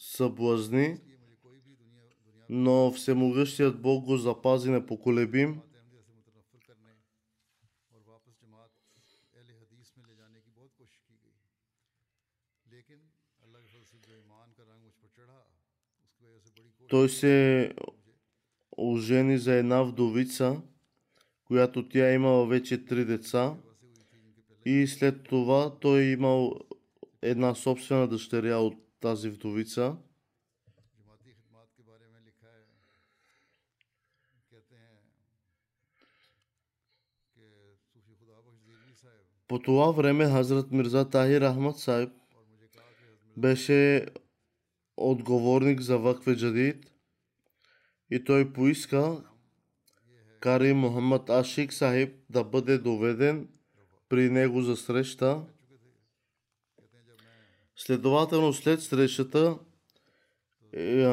съблазни, 0.00 0.96
но 2.48 2.92
Всемогъщият 2.92 3.82
Бог 3.82 4.04
го 4.04 4.16
запази 4.16 4.70
непоколебим– 4.70 5.60
Той 16.88 17.08
се 17.08 17.72
ожени 18.78 19.38
за 19.38 19.54
една 19.54 19.82
вдовица, 19.82 20.62
която 21.44 21.88
тя 21.88 22.12
имала 22.12 22.46
вече 22.46 22.84
три 22.84 23.04
деца 23.04 23.56
и 24.66 24.86
след 24.86 25.24
това 25.24 25.78
той 25.80 26.00
е 26.00 26.12
имал 26.12 26.60
една 27.22 27.54
собствена 27.54 28.08
дъщеря 28.08 28.56
от 28.56 28.74
тази 29.00 29.30
вдовица. 29.30 29.96
По 39.48 39.58
това 39.58 39.90
време 39.90 40.24
Хазрат 40.24 40.70
Мирза 40.70 41.10
Тахир 41.10 41.42
Ахмад 41.42 41.78
Сайб 41.78 42.10
беше 43.36 44.06
отговорник 44.96 45.80
за 45.80 45.98
Вакве 45.98 46.36
Джадид 46.36 46.92
и 48.10 48.24
той 48.24 48.52
поиска 48.52 49.24
Кари 50.40 50.72
Мухаммад 50.72 51.30
Ашик 51.30 51.72
Сахиб 51.72 52.14
да 52.30 52.44
бъде 52.44 52.78
доведен 52.78 53.48
при 54.08 54.30
него 54.30 54.62
за 54.62 54.76
среща. 54.76 55.46
Следователно 57.76 58.52
след 58.52 58.82
срещата 58.82 59.58
е, 60.72 61.04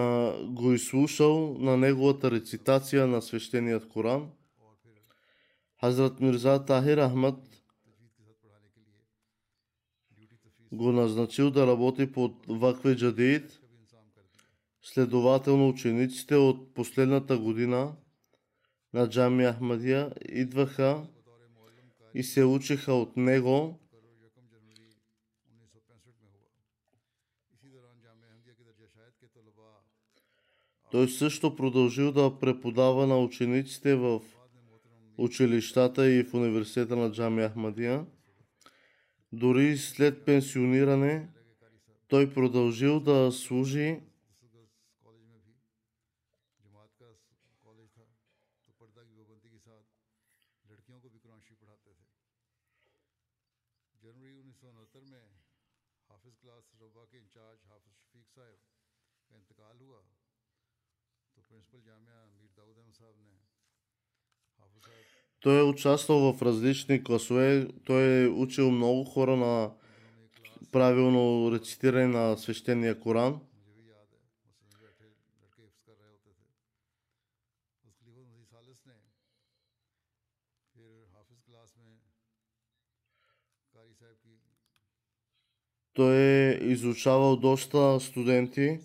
го 0.46 0.74
изслушал 0.74 1.58
на 1.60 1.78
неговата 1.78 2.32
рецитация 2.32 3.08
на 3.08 3.22
свещеният 3.22 3.90
Коран. 3.90 4.30
Хазрат 5.80 6.20
Мирза 6.20 6.66
Тахир 6.66 6.98
Ахмад 6.98 7.40
го 10.72 10.92
назначил 10.92 11.52
да 11.52 11.68
работи 11.68 12.12
под 12.12 12.46
Вакве 12.48 12.96
Джадид. 12.96 13.61
Следователно 14.84 15.70
учениците 15.70 16.36
от 16.36 16.74
последната 16.74 17.38
година 17.38 17.96
на 18.94 19.10
Джами 19.10 19.46
Ахмадия 19.46 20.14
идваха 20.30 21.08
и 22.14 22.24
се 22.24 22.46
учиха 22.46 22.94
от 22.94 23.18
него. 23.18 23.80
Той 30.92 31.10
също 31.10 31.56
продължил 31.56 32.12
да 32.12 32.40
преподава 32.40 33.08
на 33.08 33.20
учениците 33.20 33.96
в 33.96 34.22
училищата 35.18 36.12
и 36.12 36.24
в 36.24 36.34
университета 36.34 36.96
на 36.96 37.12
Джами 37.12 37.48
Ахмадия. 37.48 38.06
Дори 39.32 39.78
след 39.78 40.26
пенсиониране 40.26 41.30
той 42.08 42.34
продължил 42.34 43.00
да 43.00 43.32
служи 43.32 44.00
Той 65.42 65.60
е 65.60 65.64
участвал 65.64 66.34
в 66.34 66.42
различни 66.42 67.04
класове, 67.04 67.68
той 67.86 68.24
е 68.24 68.28
учил 68.28 68.72
много 68.72 69.04
хора 69.04 69.36
на 69.38 69.72
правилно 70.72 71.52
рецитиране 71.52 72.08
на 72.08 72.38
свещения 72.38 73.00
Коран. 73.00 73.40
Той 85.94 86.16
е 86.16 86.60
изучавал 86.62 87.38
доста 87.38 88.00
студенти 88.00 88.80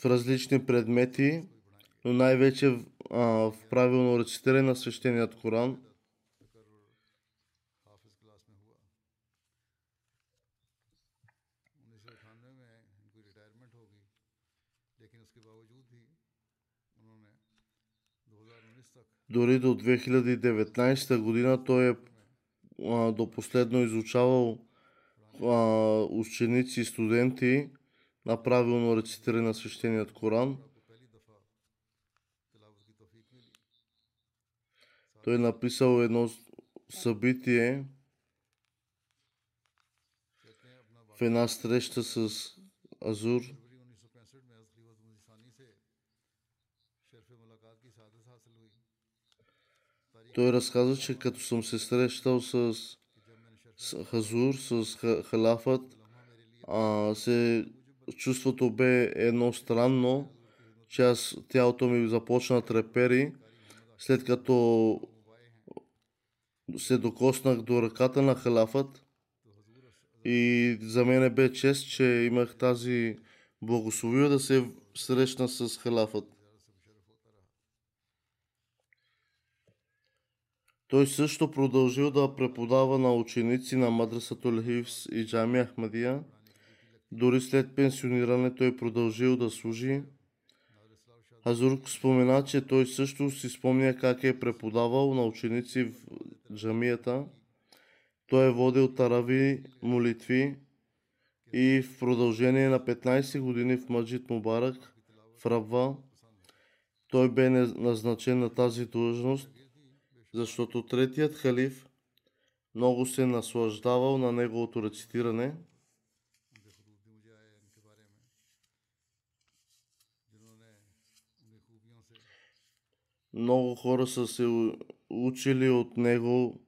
в 0.00 0.04
различни 0.04 0.66
предмети, 0.66 1.42
но 2.04 2.12
най-вече 2.12 2.78
а, 3.10 3.18
в 3.50 3.54
правилно 3.70 4.18
рецитиране 4.18 4.62
на 4.62 4.76
свещеният 4.76 5.34
Коран. 5.34 5.78
Дори 19.30 19.58
до 19.58 19.66
2019 19.66 21.16
година 21.18 21.64
той 21.64 21.90
е 21.90 21.96
а, 22.84 23.12
до 23.12 23.30
последно 23.30 23.78
изучавал 23.78 24.58
а, 25.42 25.54
ученици 26.10 26.80
и 26.80 26.84
студенти 26.84 27.70
на 28.26 28.42
правилно 28.42 28.96
рецитиране 28.96 29.42
на 29.42 29.54
свещеният 29.54 30.12
Коран– 30.12 30.56
той 35.28 35.34
е 35.34 35.38
написал 35.38 36.02
едно 36.02 36.30
събитие 36.90 37.84
в 41.16 41.22
една 41.22 41.48
среща 41.48 42.02
с 42.02 42.30
Азур. 43.06 43.42
Той 50.34 50.52
разказва, 50.52 50.96
че 50.96 51.18
като 51.18 51.40
съм 51.40 51.64
се 51.64 51.78
срещал 51.78 52.40
с, 52.40 52.74
с 53.76 54.04
Хазур, 54.04 54.54
с 54.54 54.96
халафът, 55.24 55.96
а, 56.68 57.14
се, 57.14 57.66
чувството 58.16 58.70
бе 58.70 59.12
едно 59.16 59.52
странно, 59.52 60.34
че 60.88 61.02
аз, 61.02 61.36
тялото 61.48 61.88
ми 61.88 62.08
започна 62.08 62.62
трепери, 62.62 63.32
след 63.98 64.24
като 64.24 65.00
се 66.76 66.98
докоснах 66.98 67.62
до 67.62 67.82
ръката 67.82 68.22
на 68.22 68.34
халафът 68.34 69.04
и 70.24 70.78
за 70.82 71.04
мен 71.04 71.34
бе 71.34 71.52
чест, 71.52 71.90
че 71.90 72.04
имах 72.04 72.56
тази 72.56 73.16
благословия 73.62 74.28
да 74.28 74.40
се 74.40 74.64
срещна 74.94 75.48
с 75.48 75.78
халафът. 75.78 76.24
Той 80.88 81.06
също 81.06 81.50
продължил 81.50 82.10
да 82.10 82.36
преподава 82.36 82.98
на 82.98 83.14
ученици 83.14 83.76
на 83.76 83.90
Мадрасатул 83.90 84.62
Хивс 84.62 85.06
и 85.12 85.26
Джами 85.26 85.64
Ахмадия. 85.64 86.22
Дори 87.12 87.40
след 87.40 87.76
пенсиониране 87.76 88.54
той 88.54 88.76
продължил 88.76 89.36
да 89.36 89.50
служи. 89.50 90.02
Хазур 91.44 91.80
спомена, 91.86 92.44
че 92.44 92.66
той 92.66 92.86
също 92.86 93.30
си 93.30 93.48
спомня 93.48 93.96
как 93.96 94.24
е 94.24 94.40
преподавал 94.40 95.14
на 95.14 95.26
ученици 95.26 95.84
в 95.84 95.92
джамията. 96.54 97.26
Той 98.26 98.46
е 98.46 98.52
водил 98.52 98.94
тарави 98.94 99.62
молитви 99.82 100.56
и 101.52 101.82
в 101.82 101.98
продължение 101.98 102.68
на 102.68 102.80
15 102.80 103.40
години 103.40 103.76
в 103.76 103.88
Маджид 103.88 104.30
Мубарак 104.30 104.94
в 105.38 105.46
Рабва 105.46 105.96
той 107.08 107.30
бе 107.30 107.50
назначен 107.50 108.38
на 108.38 108.54
тази 108.54 108.86
длъжност, 108.86 109.50
защото 110.34 110.86
третият 110.86 111.34
халиф 111.34 111.88
много 112.74 113.06
се 113.06 113.26
наслаждавал 113.26 114.18
на 114.18 114.32
неговото 114.32 114.82
рецитиране. 114.82 115.54
Много 123.32 123.74
хора 123.74 124.06
са 124.06 124.26
се 124.26 124.72
учили 125.10 125.68
от 125.68 125.96
него 125.96 126.60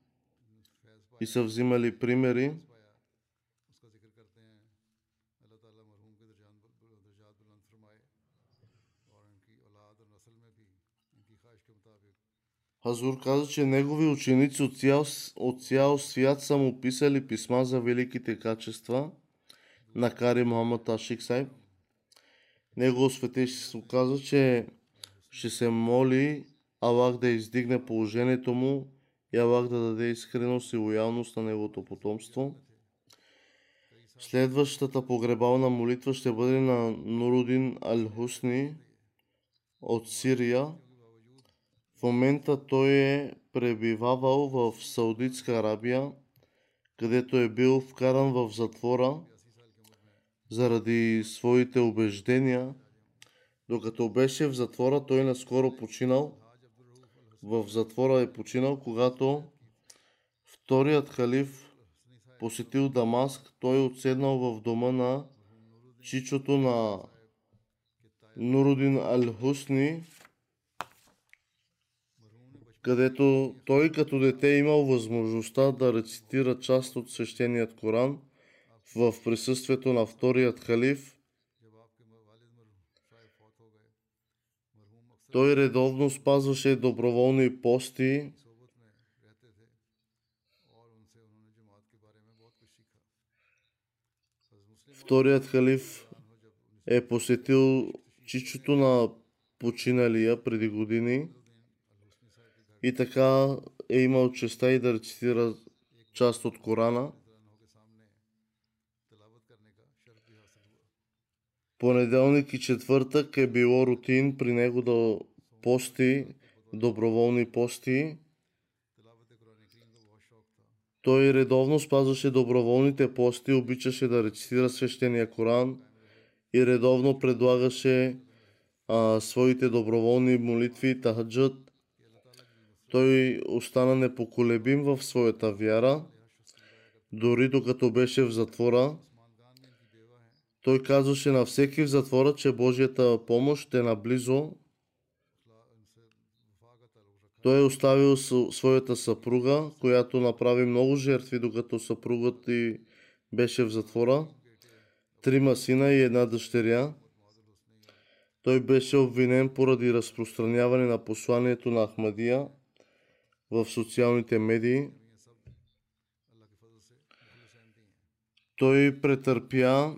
и 1.21 1.27
са 1.27 1.43
взимали 1.43 1.99
примери. 1.99 2.57
Хазур 12.83 13.23
каза, 13.23 13.49
че 13.49 13.67
негови 13.67 14.07
ученици 14.07 14.63
от 14.63 14.79
цял, 14.79 15.05
от 15.37 15.65
цял 15.65 15.99
свят 15.99 16.43
са 16.43 16.57
му 16.57 16.81
писали 16.81 17.27
писма 17.27 17.65
за 17.65 17.81
великите 17.81 18.39
качества 18.39 19.11
на 19.95 20.15
Кари 20.15 20.45
Мохаммад 20.45 20.89
Ашик 20.89 21.23
Сайб. 21.23 21.49
Негово 22.77 23.11
светещество 23.11 23.83
каза, 23.83 24.23
че 24.23 24.67
ще 25.31 25.51
се 25.51 25.69
моли 25.69 26.45
Аллах 26.81 27.17
да 27.17 27.29
издигне 27.29 27.85
положението 27.85 28.55
му 28.55 28.93
и 29.33 29.39
Аллах 29.39 29.69
да 29.69 29.81
даде 29.81 30.11
искреност 30.11 30.73
и 30.73 30.77
лоялност 30.77 31.37
на 31.37 31.43
неговото 31.43 31.85
потомство. 31.85 32.55
Следващата 34.19 35.07
погребална 35.07 35.71
молитва 35.71 36.15
ще 36.15 36.33
бъде 36.33 36.61
на 36.61 36.91
Нурудин 36.91 37.77
Ал-Хусни 37.81 38.75
от 39.83 40.09
Сирия. 40.09 40.67
В 41.99 42.03
момента 42.03 42.67
той 42.67 42.91
е 42.91 43.33
пребивавал 43.53 44.49
в 44.49 44.85
Саудитска 44.85 45.53
Арабия, 45.53 46.13
където 46.97 47.37
е 47.37 47.49
бил 47.49 47.81
вкаран 47.81 48.33
в 48.33 48.51
затвора 48.51 49.21
заради 50.51 51.23
своите 51.25 51.81
убеждения. 51.81 52.75
Докато 53.69 54.09
беше 54.09 54.47
в 54.47 54.53
затвора, 54.53 55.07
той 55.07 55.25
наскоро 55.25 55.77
починал. 55.77 56.40
В 57.43 57.69
затвора 57.69 58.21
е 58.21 58.33
починал, 58.33 58.81
когато 58.81 59.45
вторият 60.47 61.09
халиф 61.09 61.71
посетил 62.41 62.89
Дамаск. 62.89 63.53
Той 63.61 63.77
е 63.77 63.81
отседнал 63.81 64.39
в 64.39 64.61
дома 64.61 64.93
на 64.93 65.25
чичото 66.03 66.59
на 66.59 67.03
Нурудин 68.37 68.97
Ал-Хусни, 68.97 70.03
където 72.83 73.57
той 73.67 73.93
като 73.93 74.19
дете 74.19 74.55
е 74.55 74.59
имал 74.59 74.85
възможността 74.85 75.73
да 75.73 75.93
рецитира 75.93 76.59
част 76.59 76.97
от 76.97 77.11
свещеният 77.11 77.77
Коран 77.77 78.19
в 78.97 79.15
присъствието 79.25 79.93
на 79.93 80.07
вторият 80.07 80.61
халиф. 80.61 81.20
Той 85.33 85.57
редовно 85.57 86.11
спазваше 86.11 86.77
доброволни 86.77 87.61
пости. 87.63 88.33
Вторият 94.93 95.47
халиф 95.47 96.09
е 96.87 97.09
посетил 97.09 97.93
чичото 98.27 98.77
на 98.77 99.11
починалия 99.59 100.45
преди 100.45 100.69
години 100.69 101.29
и 102.83 102.95
така 102.95 103.57
е 103.89 103.99
имал 103.99 104.33
честа 104.33 104.73
и 104.73 104.79
да 104.79 104.95
рецитира 104.95 105.55
част 106.13 106.45
от 106.45 106.59
Корана. 106.59 107.13
Понеделник 111.81 112.53
и 112.53 112.61
четвъртък 112.61 113.37
е 113.37 113.47
било 113.47 113.87
рутин 113.87 114.37
при 114.37 114.53
него 114.53 114.83
да 114.83 115.19
пости, 115.63 116.27
доброволни 116.73 117.47
пости. 117.47 118.17
Той 121.03 121.35
редовно 121.35 121.79
спазваше 121.79 122.31
доброволните 122.31 123.15
пости, 123.15 123.53
обичаше 123.53 124.09
да 124.09 124.25
рецитира 124.25 124.69
свещения 124.69 125.31
Коран 125.31 125.79
и 126.55 126.67
редовно 126.67 127.19
предлагаше 127.19 128.17
а, 128.89 129.21
своите 129.21 129.69
доброволни 129.69 130.39
молитви, 130.39 131.01
тахаджът. 131.01 131.73
Той 132.91 133.41
остана 133.49 133.97
непоколебим 133.97 134.83
в 134.83 135.03
своята 135.03 135.53
вяра, 135.53 136.05
дори 137.13 137.49
докато 137.49 137.91
беше 137.91 138.23
в 138.25 138.31
затвора. 138.31 138.97
Той 140.65 140.83
казваше 140.83 141.31
на 141.31 141.45
всеки 141.45 141.83
в 141.83 141.87
затвора, 141.87 142.35
че 142.35 142.53
Божията 142.53 143.19
помощ 143.27 143.75
е 143.75 143.83
наблизо. 143.83 144.53
Той 147.43 147.61
е 147.61 147.65
оставил 147.65 148.17
своята 148.53 148.97
съпруга, 148.97 149.71
която 149.81 150.21
направи 150.21 150.65
много 150.65 150.97
жертви, 150.97 151.39
докато 151.39 151.79
съпругът 151.79 152.49
и 152.49 152.81
беше 153.33 153.65
в 153.65 153.71
затвора. 153.71 154.27
Трима 155.23 155.57
сина 155.57 155.93
и 155.93 156.03
една 156.03 156.27
дъщеря. 156.27 156.95
Той 158.43 158.61
беше 158.61 158.97
обвинен 158.97 159.49
поради 159.49 159.93
разпространяване 159.93 160.85
на 160.85 161.05
посланието 161.05 161.71
на 161.71 161.87
Ахмадия 161.87 162.49
в 163.51 163.65
социалните 163.65 164.39
медии. 164.39 164.89
Той 168.57 169.01
претърпя 169.01 169.97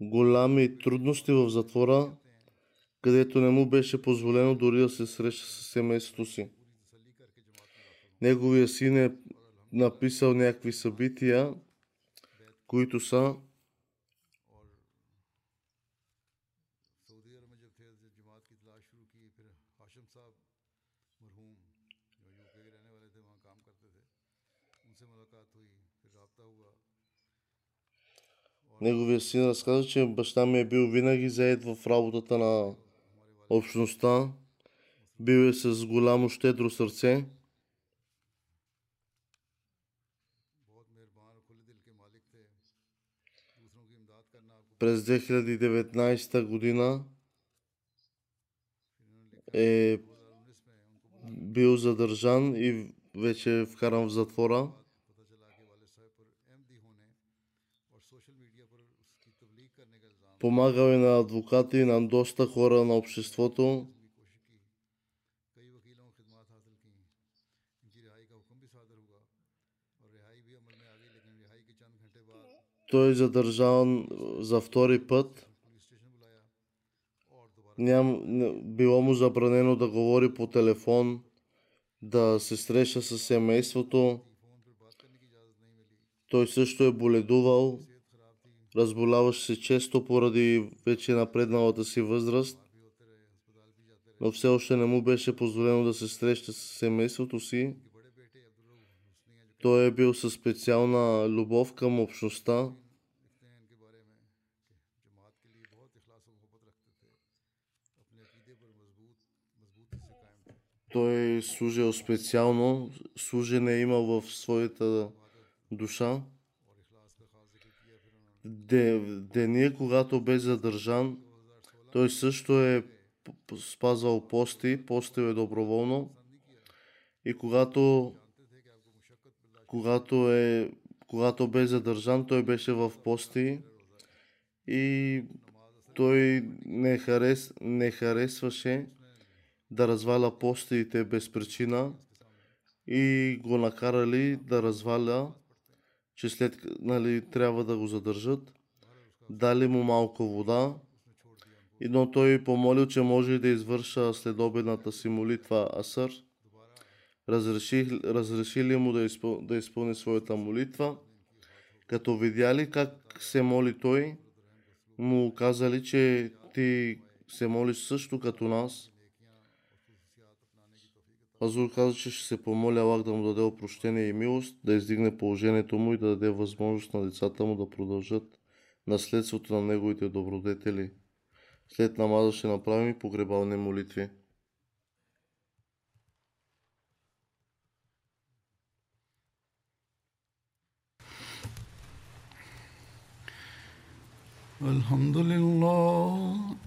голями 0.00 0.78
трудности 0.78 1.32
в 1.32 1.48
затвора, 1.48 2.12
където 3.02 3.40
не 3.40 3.50
му 3.50 3.66
беше 3.66 4.02
позволено 4.02 4.54
дори 4.54 4.78
да 4.78 4.88
се 4.88 5.06
среща 5.06 5.46
с 5.46 5.66
семейството 5.66 6.24
си. 6.24 6.50
Неговия 8.20 8.68
син 8.68 8.96
е 8.96 9.12
написал 9.72 10.34
някакви 10.34 10.72
събития, 10.72 11.54
които 12.66 13.00
са 13.00 13.34
Неговия 28.80 29.20
син 29.20 29.48
разказва, 29.48 29.84
че 29.84 30.06
баща 30.06 30.46
ми 30.46 30.58
е 30.58 30.64
бил 30.64 30.86
винаги 30.86 31.28
заед 31.28 31.64
в 31.64 31.86
работата 31.86 32.38
на 32.38 32.74
общността. 33.50 34.32
Бил 35.20 35.48
е 35.48 35.52
с 35.52 35.86
голямо 35.86 36.28
щедро 36.28 36.70
сърце. 36.70 37.24
През 44.78 45.00
2019 45.00 46.46
година 46.46 47.04
е 49.52 49.98
бил 51.24 51.76
задържан 51.76 52.56
и 52.56 52.92
вече 53.14 53.60
е 53.60 53.66
вкаран 53.66 54.06
в 54.06 54.12
затвора. 54.12 54.70
Помагал 60.38 60.92
е 60.92 60.96
на 60.96 61.18
адвокати, 61.18 61.84
на 61.84 62.08
доста 62.08 62.46
хора 62.46 62.84
на 62.84 62.94
обществото. 62.94 63.86
Той 72.90 73.10
е 73.10 73.14
задържан 73.14 74.08
за 74.38 74.60
втори 74.60 75.06
път. 75.06 75.48
Ням, 77.78 78.22
било 78.64 79.02
му 79.02 79.14
забранено 79.14 79.76
да 79.76 79.88
говори 79.88 80.34
по 80.34 80.46
телефон, 80.46 81.22
да 82.02 82.40
се 82.40 82.56
среща 82.56 83.02
с 83.02 83.18
семейството. 83.18 84.20
Той 86.30 86.46
също 86.46 86.84
е 86.84 86.92
боледувал. 86.92 87.80
Разболяваше 88.76 89.46
се 89.46 89.60
често 89.60 90.04
поради 90.04 90.70
вече 90.86 91.12
напредналата 91.12 91.84
си 91.84 92.00
възраст, 92.00 92.58
но 94.20 94.32
все 94.32 94.48
още 94.48 94.76
не 94.76 94.84
му 94.84 95.02
беше 95.02 95.36
позволено 95.36 95.84
да 95.84 95.94
се 95.94 96.08
среща 96.08 96.52
с 96.52 96.56
семейството 96.56 97.40
си. 97.40 97.76
Той 99.58 99.86
е 99.86 99.90
бил 99.90 100.14
със 100.14 100.32
специална 100.32 101.28
любов 101.28 101.74
към 101.74 102.00
общността. 102.00 102.70
Той 110.92 111.36
е 111.36 111.42
служил 111.42 111.92
специално, 111.92 112.90
служене 113.16 113.74
е 113.74 113.80
имал 113.80 114.20
в 114.20 114.30
своята 114.32 115.10
душа 115.72 116.22
деня, 119.32 119.74
когато 119.76 120.20
бе 120.20 120.38
задържан, 120.38 121.18
той 121.92 122.10
също 122.10 122.60
е 122.60 122.84
спазвал 123.58 124.28
пости, 124.28 124.86
постил 124.86 125.22
е 125.22 125.34
доброволно. 125.34 126.10
И 127.24 127.34
когато, 127.34 128.14
когато, 129.66 130.32
е, 130.32 130.70
когато 131.06 131.48
бе 131.48 131.66
задържан, 131.66 132.26
той 132.26 132.42
беше 132.42 132.72
в 132.72 132.92
пости 133.04 133.60
и 134.66 135.22
той 135.94 136.44
не, 136.64 136.98
харес, 136.98 137.52
не 137.60 137.90
харесваше 137.90 138.86
да 139.70 139.88
разваля 139.88 140.38
постите 140.38 141.04
без 141.04 141.32
причина 141.32 141.92
и 142.86 143.36
го 143.42 143.58
накарали 143.58 144.36
да 144.36 144.62
разваля 144.62 145.32
че 146.18 146.28
след 146.28 146.58
нали, 146.80 147.30
трябва 147.30 147.64
да 147.64 147.76
го 147.76 147.86
задържат. 147.86 148.52
Дали 149.30 149.66
му 149.66 149.82
малко 149.82 150.28
вода, 150.28 150.74
но 151.80 152.10
той 152.10 152.44
помолил, 152.44 152.86
че 152.86 153.00
може 153.00 153.38
да 153.38 153.48
извърша 153.48 154.14
следобедната 154.14 154.92
си 154.92 155.08
молитва 155.08 155.70
Асър. 155.78 156.12
Разреши, 157.28 157.86
разрешили 158.04 158.76
му 158.76 158.92
да, 158.92 159.02
изпъл, 159.02 159.40
да 159.42 159.56
изпълни 159.56 159.94
своята 159.94 160.36
молитва. 160.36 160.96
Като 161.86 162.16
видяли 162.16 162.70
как 162.70 163.16
се 163.20 163.42
моли 163.42 163.78
той, 163.78 164.16
му 164.98 165.34
казали, 165.34 165.82
че 165.82 166.32
ти 166.54 166.98
се 167.28 167.46
молиш 167.46 167.76
също 167.76 168.20
като 168.20 168.44
нас. 168.44 168.90
Азур 171.41 171.73
каза, 171.73 171.97
че 171.97 172.11
ще 172.11 172.27
се 172.27 172.43
помоля 172.43 172.79
Аллах 172.79 173.03
да 173.03 173.13
му 173.13 173.23
даде 173.23 173.41
опрощение 173.41 174.07
и 174.07 174.13
милост, 174.13 174.55
да 174.63 174.73
издигне 174.73 175.17
положението 175.17 175.77
му 175.77 175.93
и 175.93 175.97
да 175.97 176.07
даде 176.07 176.29
възможност 176.29 176.93
на 176.93 177.05
децата 177.05 177.45
му 177.45 177.55
да 177.55 177.69
продължат 177.69 178.39
наследството 178.87 179.53
на 179.53 179.61
неговите 179.61 180.09
добродетели. 180.09 180.91
След 181.67 181.97
намаза 181.97 182.31
ще 182.31 182.47
направим 182.47 182.89
и 182.89 182.99
погребални 182.99 183.55
молитви. 183.55 184.09
الحمد 194.63 195.17
لله 195.17 196.66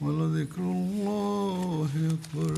ولذكر 0.00 0.60
الله 0.62 1.88
أكبر 2.14 2.54